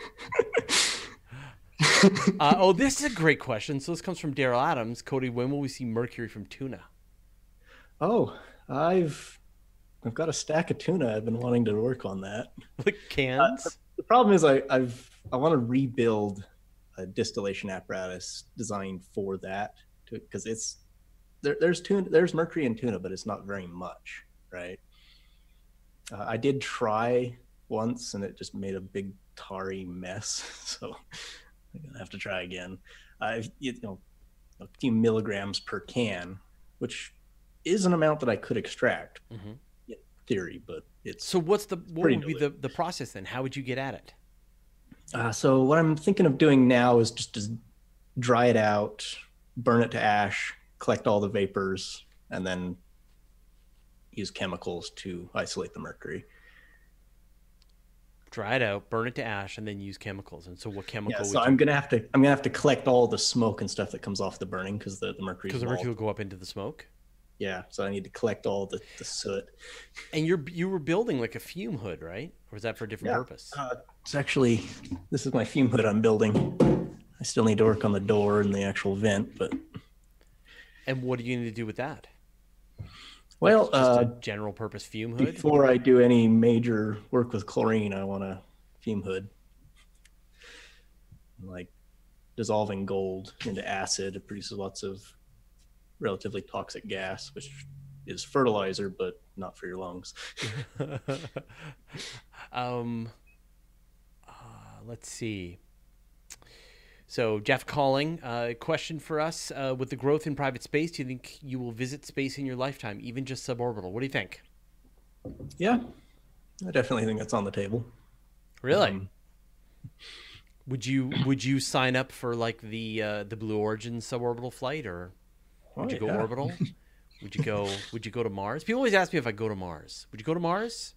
[2.40, 3.80] uh, oh, this is a great question.
[3.80, 5.02] So this comes from Daryl Adams.
[5.02, 6.82] Cody, when will we see mercury from tuna?
[8.02, 8.38] oh,
[8.70, 9.40] I've
[10.06, 11.16] I've got a stack of tuna.
[11.16, 12.52] I've been wanting to work on that.
[12.86, 13.78] Like cans?
[13.98, 16.44] The problem is I, I've I want to rebuild
[16.98, 19.76] a distillation apparatus designed for that
[20.12, 20.78] because it's
[21.42, 24.80] there, there's tuna there's mercury in tuna, but it's not very much, right?
[26.12, 27.36] Uh, I did try
[27.70, 30.96] once and it just made a big tarry mess, so
[31.74, 32.78] I'm gonna have to try again.
[33.22, 34.00] I've you know
[34.62, 36.40] a few milligrams per can,
[36.80, 37.14] which
[37.66, 39.58] is an amount that I could extract, Mhm.
[39.90, 39.96] in
[40.28, 43.26] theory, but it's So what's the what would be the, the process then?
[43.26, 44.14] How would you get at it?
[45.14, 47.58] Uh, so what I'm thinking of doing now is just to
[48.20, 49.18] dry it out,
[49.58, 52.78] burn it to ash, collect all the vapors, and then
[54.16, 56.26] use chemicals to isolate the mercury.
[58.32, 60.48] dry it out, burn it to ash, and then use chemicals.
[60.48, 61.18] And so, what chemical?
[61.26, 63.62] Yeah, so you- I'm gonna have to I'm gonna have to collect all the smoke
[63.62, 65.50] and stuff that comes off the burning because the, the mercury.
[65.50, 66.86] because the mercury will go up into the smoke.
[67.38, 69.46] Yeah, so I need to collect all the, the soot.
[70.14, 72.34] And you're you were building like a fume hood, right?
[72.52, 73.18] Or was that for a different Yeah.
[73.20, 73.54] purpose?
[73.58, 74.66] Uh, it's actually
[75.12, 76.92] this is my fume hood I'm building.
[77.20, 79.54] I still need to work on the door and the actual vent, but
[80.88, 82.08] And what do you need to do with that?
[83.40, 85.36] Well, Just uh, a general purpose fume hood.
[85.36, 88.42] before I do any major work with chlorine, I want a
[88.80, 89.30] fume hood.
[91.44, 91.70] Like
[92.38, 95.02] dissolving gold into acid, it produces lots of
[96.00, 97.50] relatively toxic gas, which
[98.08, 100.14] is fertilizer, but not for your lungs.
[102.52, 103.10] um,
[104.28, 104.32] uh,
[104.86, 105.60] let's see.
[107.08, 111.04] So Jeff calling, uh, question for us: uh, With the growth in private space, do
[111.04, 113.92] you think you will visit space in your lifetime, even just suborbital?
[113.92, 114.42] What do you think?
[115.58, 115.80] Yeah,
[116.68, 117.86] I definitely think that's on the table.
[118.62, 118.90] Really?
[118.90, 119.10] Um,
[120.68, 124.88] would you would you sign up for like the uh, the Blue Origin suborbital flight,
[124.88, 125.12] or
[125.76, 126.18] would oh, you go yeah.
[126.18, 126.52] orbital?
[127.22, 128.64] would you go Would you go to Mars?
[128.64, 130.08] People always ask me if I go to Mars.
[130.12, 130.95] Would you go to Mars?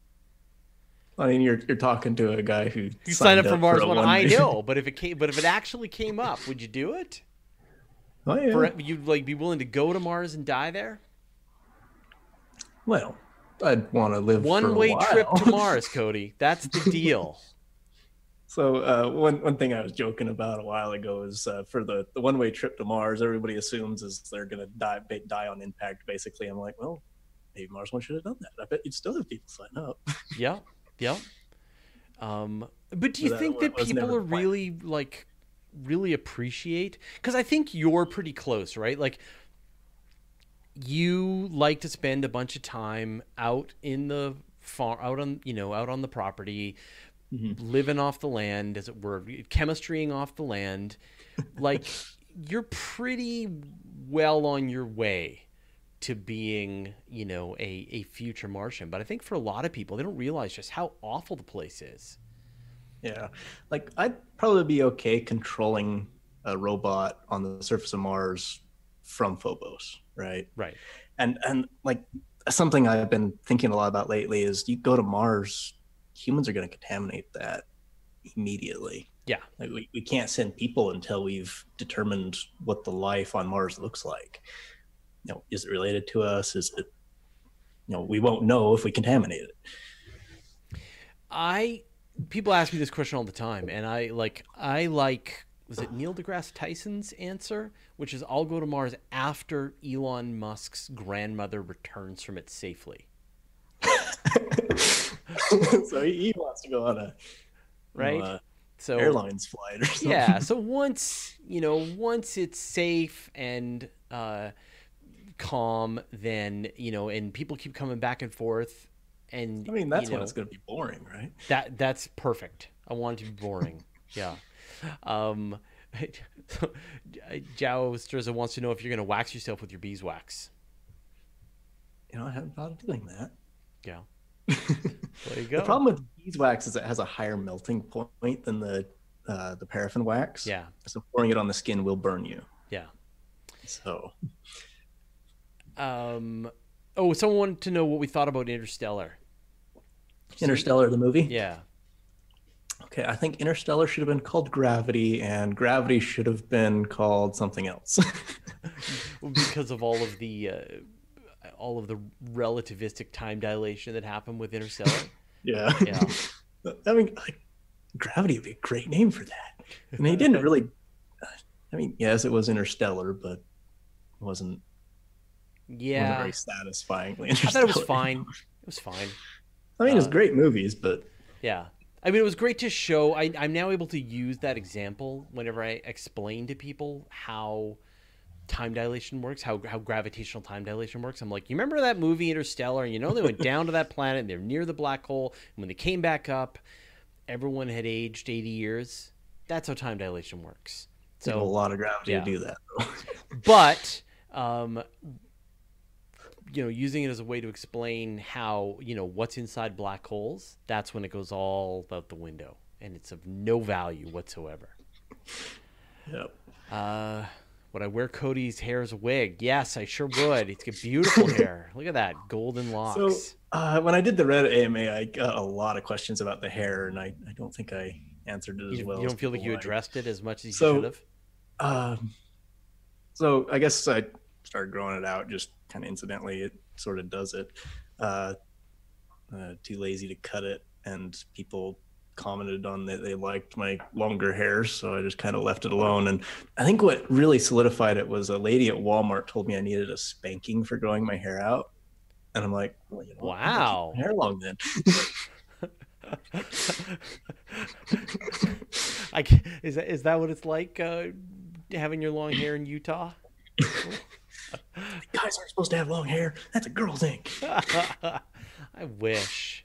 [1.18, 3.86] I mean, you're you're talking to a guy who You signed up for Mars a
[3.86, 3.98] one.
[3.98, 6.94] I know, but if it came, but if it actually came up, would you do
[6.94, 7.22] it?
[8.26, 8.52] oh yeah.
[8.52, 11.00] For you'd like be willing to go to Mars and die there?
[12.86, 13.16] Well,
[13.62, 16.34] I'd want to live for One way trip to Mars, Cody.
[16.38, 17.38] That's the deal.
[18.46, 21.84] So uh, one one thing I was joking about a while ago is uh, for
[21.84, 25.60] the, the one way trip to Mars, everybody assumes is they're gonna die die on
[25.60, 26.06] impact.
[26.06, 27.02] Basically, I'm like, well,
[27.54, 28.50] maybe Mars one should have done that.
[28.60, 29.98] I bet you'd still have people sign up.
[30.38, 30.60] Yeah,
[30.98, 31.16] yeah.
[32.20, 35.26] Um, but do you that think that people are really like
[35.84, 36.98] really appreciate?
[37.16, 38.98] Because I think you're pretty close, right?
[38.98, 39.18] Like
[40.74, 45.52] you like to spend a bunch of time out in the farm, out on you
[45.52, 46.76] know, out on the property,
[47.30, 47.70] Mm-hmm.
[47.70, 50.96] living off the land, as it were, chemistrying off the land.
[51.58, 51.84] Like
[52.48, 53.48] you're pretty
[54.08, 55.42] well on your way
[56.00, 58.90] to being, you know, a, a future Martian.
[58.90, 61.42] But I think for a lot of people, they don't realize just how awful the
[61.42, 62.18] place is.
[63.02, 63.28] Yeah,
[63.70, 66.08] like I'd probably be okay controlling
[66.44, 68.60] a robot on the surface of Mars
[69.04, 70.48] from Phobos, right?
[70.56, 70.76] Right.
[71.18, 72.02] and and like
[72.48, 75.74] something I've been thinking a lot about lately is you go to Mars,
[76.16, 77.64] humans are going to contaminate that
[78.36, 79.10] immediately.
[79.26, 79.38] Yeah.
[79.58, 84.04] Like we, we can't send people until we've determined what the life on Mars looks
[84.04, 84.40] like.
[85.24, 86.56] You know, is it related to us?
[86.56, 86.86] Is it
[87.88, 90.78] you know, we won't know if we contaminate it.
[91.30, 91.82] I
[92.28, 95.92] people ask me this question all the time, and I like I like was it
[95.92, 102.22] Neil deGrasse Tyson's answer, which is I'll go to Mars after Elon Musk's grandmother returns
[102.22, 103.06] from it safely.
[105.88, 107.14] so he, wants to go on a
[107.94, 108.20] Right.
[108.20, 108.38] uh,
[108.78, 110.10] so airlines flight or something.
[110.10, 114.50] yeah so once you know once it's safe and uh
[115.38, 118.86] calm then you know and people keep coming back and forth
[119.30, 121.32] and I mean, that's you when it's going to be boring, right?
[121.48, 124.36] that that's perfect i want it to be boring yeah
[125.04, 125.58] um
[127.56, 130.50] Jao Strza wants to know if you're going to wax yourself with your beeswax.
[132.12, 133.30] You know, I haven't thought of doing that.
[133.84, 134.00] Yeah.
[135.26, 135.56] There you go.
[135.58, 138.86] The problem with beeswax is it has a higher melting point than the
[139.26, 140.46] uh, the paraffin wax.
[140.46, 140.66] Yeah.
[140.86, 142.40] So pouring it on the skin will burn you.
[142.70, 142.86] Yeah.
[143.66, 144.12] So
[145.78, 146.50] Um.
[146.96, 149.18] Oh, someone wanted to know what we thought about Interstellar.
[150.40, 151.22] Interstellar, the movie.
[151.22, 151.58] Yeah.
[152.84, 157.36] Okay, I think Interstellar should have been called Gravity, and Gravity should have been called
[157.36, 157.98] something else.
[159.32, 160.60] because of all of the uh,
[161.58, 161.98] all of the
[162.32, 164.90] relativistic time dilation that happened with Interstellar.
[165.42, 165.72] yeah.
[165.84, 166.00] Yeah.
[166.86, 167.40] I mean, like,
[167.96, 169.64] Gravity would be a great name for that.
[169.92, 170.68] And they didn't really.
[171.72, 173.42] I mean, yes, it was Interstellar, but
[174.20, 174.60] wasn't
[175.68, 176.18] Yeah.
[176.18, 177.30] very satisfyingly.
[177.30, 178.18] I thought it was fine.
[178.62, 179.08] It was fine.
[179.80, 181.04] I mean, it's Uh, great movies, but
[181.42, 181.66] Yeah.
[182.02, 183.14] I mean, it was great to show.
[183.14, 187.76] I, I'm now able to use that example whenever I explain to people how
[188.46, 191.20] time dilation works, how, how gravitational time dilation works.
[191.20, 192.84] I'm like, you remember that movie Interstellar?
[192.84, 195.34] And you know, they went down to that planet and they're near the black hole.
[195.56, 196.58] And when they came back up,
[197.26, 199.12] everyone had aged 80 years.
[199.48, 200.88] That's how time dilation works.
[201.18, 202.20] so, a lot of gravity yeah.
[202.20, 202.56] to do that.
[203.44, 204.02] But
[204.32, 204.82] um,
[206.52, 210.06] you know using it as a way to explain how you know what's inside black
[210.06, 214.68] holes that's when it goes all out the window and it's of no value whatsoever
[216.12, 216.34] yep.
[216.70, 217.24] uh,
[217.70, 219.42] what Would I wear Cody's hair as a wig?
[219.42, 220.48] Yes, I sure would.
[220.48, 221.70] He's got beautiful hair.
[221.74, 222.96] Look at that golden locks.
[222.96, 226.40] So uh, when I did the Reddit AMA, I got a lot of questions about
[226.40, 229.00] the hair, and I, I don't think I answered it as you, well.
[229.02, 231.00] you don't feel like you addressed it as much as you So- should have.
[231.60, 232.14] Um,
[233.12, 234.04] so I guess I
[234.48, 236.40] started growing it out just kind of incidentally.
[236.40, 237.52] It sort of does it.
[238.00, 238.32] Uh,
[239.34, 241.78] uh, too lazy to cut it, and people
[242.16, 245.72] commented on that they liked my longer hair, so I just kind of left it
[245.72, 246.08] alone.
[246.08, 246.22] And
[246.56, 249.90] I think what really solidified it was a lady at Walmart told me I needed
[249.90, 251.70] a spanking for growing my hair out,
[252.34, 253.92] and I'm like, well, you know, Wow.
[253.96, 254.56] hair long then.
[259.12, 259.24] I
[259.62, 261.08] is that is that what it's like uh,
[261.72, 263.12] having your long hair in Utah?
[265.12, 266.34] Guys aren't supposed to have long hair.
[266.52, 267.22] That's a girl thing.
[267.42, 268.20] I
[268.98, 269.64] wish.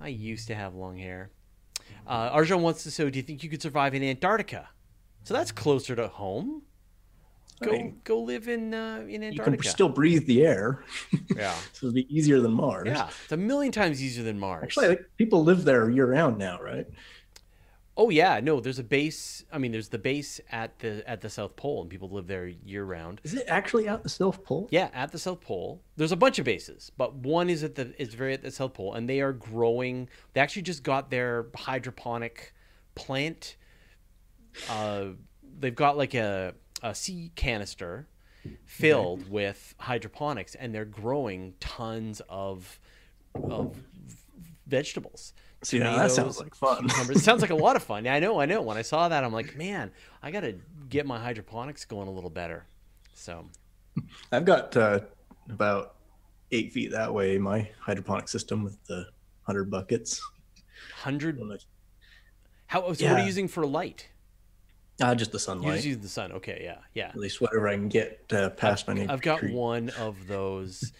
[0.00, 1.30] I used to have long hair.
[2.06, 4.68] Uh, Arjun wants to know: Do you think you could survive in Antarctica?
[5.24, 6.62] So that's closer to home.
[7.62, 9.50] Go I mean, go live in uh, in Antarctica.
[9.52, 10.84] You can still breathe the air,
[11.36, 12.88] yeah, so it'd be easier than Mars.
[12.88, 13.08] yeah.
[13.22, 14.64] It's a million times easier than Mars.
[14.64, 16.86] Actually, people live there year round now, right?
[17.96, 18.60] Oh yeah, no.
[18.60, 19.44] There's a base.
[19.52, 22.46] I mean, there's the base at the at the South Pole, and people live there
[22.46, 23.20] year round.
[23.22, 24.68] Is it actually at the South Pole?
[24.70, 25.80] Yeah, at the South Pole.
[25.96, 28.74] There's a bunch of bases, but one is at the is very at the South
[28.74, 30.08] Pole, and they are growing.
[30.32, 32.52] They actually just got their hydroponic
[32.96, 33.56] plant.
[34.68, 35.06] Uh,
[35.60, 38.08] they've got like a a sea canister
[38.66, 42.80] filled with hydroponics, and they're growing tons of
[43.34, 43.76] of
[44.66, 45.32] vegetables.
[45.62, 46.88] See, now that sounds Tomatoes, like fun.
[46.88, 47.16] cucumbers.
[47.16, 48.04] It sounds like a lot of fun.
[48.04, 48.60] Yeah, I know, I know.
[48.60, 49.90] When I saw that, I'm like, man,
[50.22, 50.56] I got to
[50.90, 52.66] get my hydroponics going a little better.
[53.14, 53.46] So,
[54.30, 55.00] I've got uh,
[55.48, 55.94] about
[56.52, 59.06] eight feet that way my hydroponic system with the
[59.42, 60.20] hundred buckets.
[60.96, 61.40] hundred.
[62.66, 62.92] How?
[62.92, 64.08] So, what are you using for light?
[65.00, 65.74] Uh, just the sunlight.
[65.74, 66.30] just use the sun.
[66.32, 67.08] Okay, yeah, yeah.
[67.08, 69.52] At least whatever I can get uh, past my I've got tree.
[69.52, 70.92] one of those.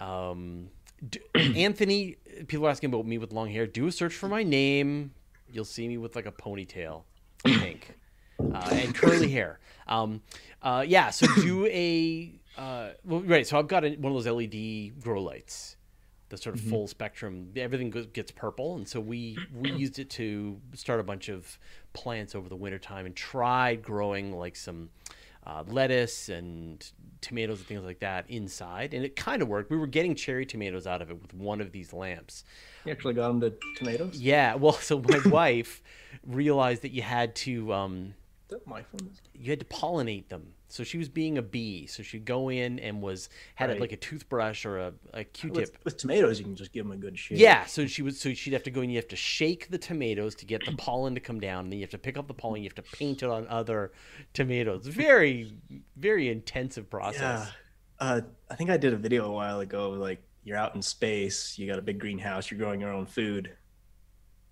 [0.00, 0.68] Um,
[1.34, 3.66] Anthony, people are asking about me with long hair.
[3.66, 5.12] Do a search for my name.
[5.50, 7.04] You'll see me with like a ponytail,
[7.44, 7.96] pink,
[8.52, 9.60] uh, and curly hair.
[9.86, 10.22] Um,
[10.62, 11.10] uh, yeah.
[11.10, 13.46] So do a uh, well, right.
[13.46, 15.76] So I've got a, one of those LED grow lights,
[16.30, 16.70] the sort of Mm-hmm.
[16.70, 17.52] full spectrum.
[17.56, 21.58] Everything goes, gets purple, and so we we used it to start a bunch of
[21.92, 24.90] plants over the wintertime and tried growing like some
[25.46, 26.90] uh, lettuce and
[27.20, 29.70] tomatoes and things like that inside, and it kind of worked.
[29.70, 32.44] We were getting cherry tomatoes out of it with one of these lamps.
[32.84, 34.20] You actually got them to tomatoes.
[34.20, 35.82] Yeah, well, so my wife
[36.26, 38.14] realized that you had to um,
[38.48, 39.10] that my phone?
[39.34, 40.52] you had to pollinate them.
[40.68, 41.86] So she was being a bee.
[41.86, 43.80] So she'd go in and was had Right.
[43.80, 45.54] like a toothbrush or a, a Q-tip.
[45.56, 47.38] With, with tomatoes, you can just give them a good shake.
[47.38, 49.78] Yeah, so she was so she'd have to go and you have to shake the
[49.78, 52.26] tomatoes to get the pollen to come down, and then you have to pick up
[52.26, 53.92] the pollen, you have to paint it on other
[54.34, 54.86] tomatoes.
[54.86, 55.52] Very,
[55.96, 57.46] very intensive process.
[57.46, 57.52] Yeah.
[57.98, 59.90] Uh, I think I did a video a while ago.
[59.90, 63.52] Like you're out in space, you got a big greenhouse, you're growing your own food.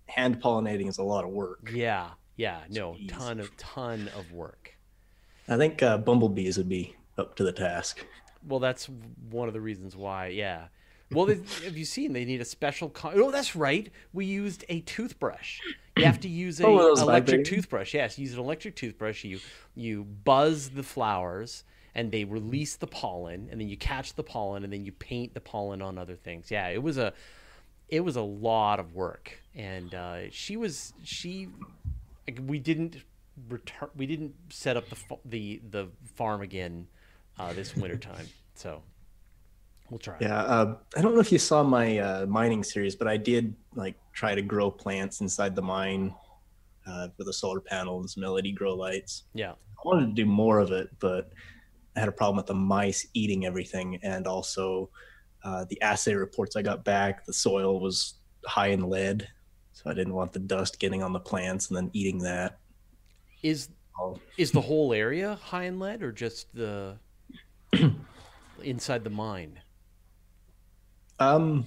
[0.07, 1.69] Hand pollinating is a lot of work.
[1.73, 3.09] Yeah, yeah, no, Jeez.
[3.09, 4.64] ton of ton of work.
[5.47, 8.05] I think uh, bumblebees would be up to the task.
[8.47, 8.89] Well, that's
[9.29, 10.27] one of the reasons why.
[10.27, 10.67] Yeah.
[11.11, 12.13] Well, they, have you seen?
[12.13, 12.89] They need a special.
[12.89, 13.91] Con- oh, that's right.
[14.11, 15.59] We used a toothbrush.
[15.97, 17.93] You have to use an Oh, electric toothbrush.
[17.93, 19.23] Yes, use an electric toothbrush.
[19.23, 19.39] You
[19.75, 24.63] you buzz the flowers, and they release the pollen, and then you catch the pollen,
[24.63, 26.49] and then you paint the pollen on other things.
[26.49, 27.13] Yeah, it was a
[27.87, 31.49] it was a lot of work, and uh, she was she.
[32.27, 33.03] Like, we didn't
[33.49, 33.89] return.
[33.95, 36.87] We didn't set up the the the farm again
[37.37, 38.27] uh, this wintertime.
[38.57, 38.81] So
[39.89, 40.15] we'll try.
[40.21, 43.53] Yeah, uh, I don't know if you saw my uh, mining series, but I did
[43.73, 46.15] like try to grow plants inside the mine
[46.87, 49.23] uh, with a solar panel and some LED grow lights.
[49.33, 49.51] Yeah.
[49.51, 51.33] I wanted to do more of it, but
[51.95, 54.89] I had a problem with the mice eating everything, and also
[55.43, 58.15] uh, the assay reports I got back, the soil was
[58.45, 59.27] high in lead,
[59.73, 62.57] so I didn't want the dust getting on the plants and then eating that.
[63.45, 63.69] Is
[63.99, 66.97] Oh, is the whole area high in lead or just the
[68.63, 69.59] inside the mine?
[71.19, 71.65] Um,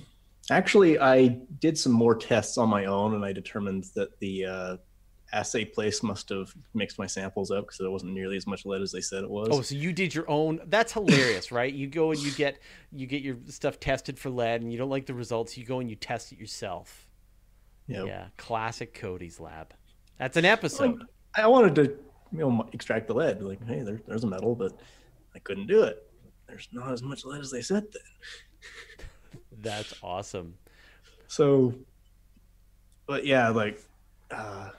[0.51, 4.77] actually, I did some more tests on my own, and I determined that the uh,
[5.33, 8.83] assay place must have mixed my samples up because there wasn't nearly as much lead
[8.83, 9.49] as they said it was.
[9.51, 10.61] Oh, so you did your own.
[10.67, 11.73] That's hilarious, right?
[11.73, 12.59] You go and you get
[12.93, 15.57] you get your stuff tested for lead, and you don't like the results.
[15.57, 17.09] You go and you test it yourself.
[17.87, 18.07] Yep.
[18.07, 19.73] Yeah, classic Cody's lab.
[20.19, 21.05] That's an episode.
[21.35, 21.83] I wanted to
[22.33, 23.43] you know extract the lead.
[23.43, 24.73] Like, hey, there, there's a metal, but
[25.35, 26.11] I couldn't do it.
[26.47, 28.71] There's not as much lead as they said then.
[29.61, 30.55] That's awesome.
[31.27, 31.75] So,
[33.07, 33.83] but yeah, like
[34.31, 34.71] uh,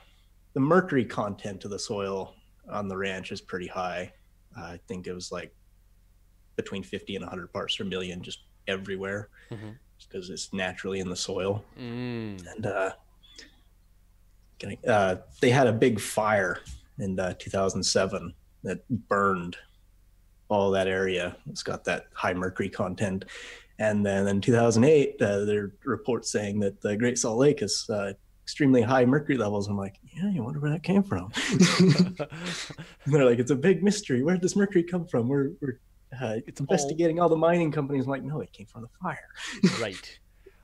[0.54, 2.36] the mercury content of the soil
[2.70, 4.12] on the ranch is pretty high.
[4.58, 5.54] I think it was like
[6.56, 9.30] between 50 and 100 parts per million just everywhere
[10.08, 11.64] because it's naturally in the soil.
[11.80, 12.46] Mm.
[12.56, 12.92] And uh,
[14.88, 16.60] uh, they had a big fire
[17.00, 18.34] in uh, 2007
[18.64, 19.58] that burned
[20.50, 21.36] all that area.
[21.50, 23.26] It's got that high mercury content.
[23.78, 27.90] And then in 2008, uh, there are reports saying that the Great Salt Lake is
[27.90, 29.68] uh, extremely high mercury levels.
[29.68, 31.32] I'm like, yeah, you wonder where that came from.
[33.06, 34.22] And they're like, it's a big mystery.
[34.24, 35.28] Where did this mercury come from?
[35.28, 35.80] We're, we're
[36.22, 37.30] uh, It's all- investigating all...
[37.30, 38.04] the mining companies.
[38.06, 39.30] I'm like, no, it came from the fire.
[39.82, 40.20] right.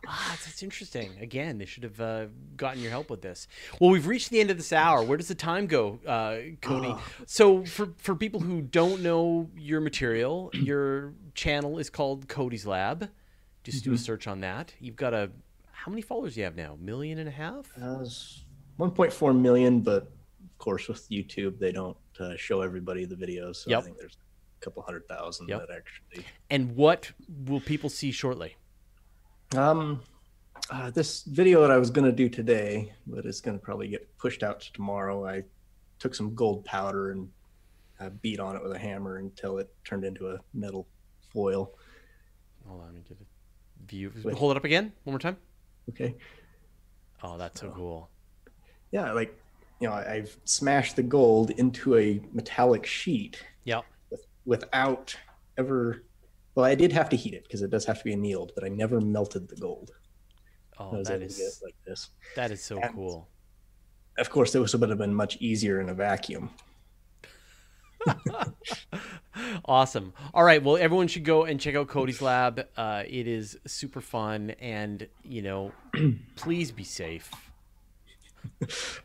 [0.08, 1.12] Ah, that's, interesting.
[1.20, 2.26] Again, they should have uh,
[2.56, 3.48] gotten your help with this.
[3.80, 5.04] Well, we've reached the end of this hour.
[5.04, 6.90] Where does the time go, uh, Cody?
[6.92, 7.02] Ah.
[7.26, 13.10] So, for for people who don't know your material, your channel is called Cody's Lab.
[13.64, 14.74] Just do a search on that.
[14.80, 15.32] You've got a
[15.72, 16.78] how many followers do you have now?
[16.80, 17.68] Million and a half?
[17.78, 18.44] Was
[18.80, 23.58] 1.4 million, but of course with YouTube they don't uh, show everybody the videos.
[23.58, 23.80] So Yep.
[23.80, 24.18] I think there's
[24.62, 25.68] a couple hundred thousand Yep.
[25.68, 26.26] that actually.
[26.50, 27.12] And what
[27.46, 28.56] will people see shortly?
[29.54, 30.02] Um,
[30.70, 34.44] uh, this video that I was gonna do today, but it's gonna probably get pushed
[34.44, 35.26] out to tomorrow.
[35.26, 35.44] I
[36.00, 37.30] took some gold powder and
[38.00, 40.88] uh, beat on it with a hammer until it turned into a metal
[41.32, 41.72] foil.
[42.68, 44.12] Hold on, let me get a view.
[44.24, 44.36] Wait.
[44.36, 45.38] Hold it up again, one more time.
[45.90, 46.16] Okay.
[47.24, 48.10] Oh, that's so cool.
[48.92, 49.40] Yeah, like
[49.80, 53.84] you know, I've smashed the gold into a metallic sheet Yep.
[54.10, 55.16] with, without
[55.58, 56.04] ever.
[56.56, 58.64] Well, I did have to heat it because it does have to be annealed, but
[58.64, 59.92] I never melted the gold.
[60.80, 62.10] Oh, that able to get is like this.
[62.36, 63.28] that is so And- cool.
[64.18, 66.50] Of course, it would have been much easier in a vacuum.
[69.66, 70.14] Awesome.
[70.34, 70.64] All right.
[70.64, 72.66] Well, everyone should go and check out Cody's lab.
[72.78, 75.74] Uh, it is super fun, and you know,
[76.36, 77.30] please be safe.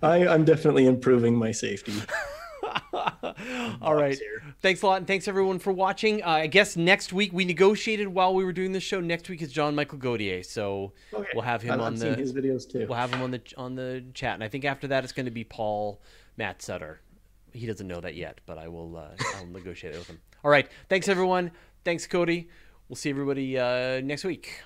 [0.03, 1.94] I, I'm definitely improving my safety.
[3.82, 4.18] All right.
[4.18, 4.42] here.
[4.60, 6.22] Thanks a lot, and thanks everyone for watching.
[6.22, 9.00] Uh, I guess next week we negotiated while we were doing this show.
[9.00, 11.28] Next week is John Michael Godier, so Okay.
[11.34, 12.86] we'll have him I've, on the his videos too.
[12.88, 15.26] we'll have him on the on the chat, and I think after that it's going
[15.26, 16.00] to be Paul
[16.36, 17.00] Matt Sutter.
[17.52, 20.20] He doesn't know that yet, but I will uh, I'll negotiate it with him.
[20.44, 20.68] All right.
[20.88, 21.50] Thanks everyone.
[21.84, 22.48] Thanks Cody.
[22.88, 24.62] We'll see everybody uh, next week.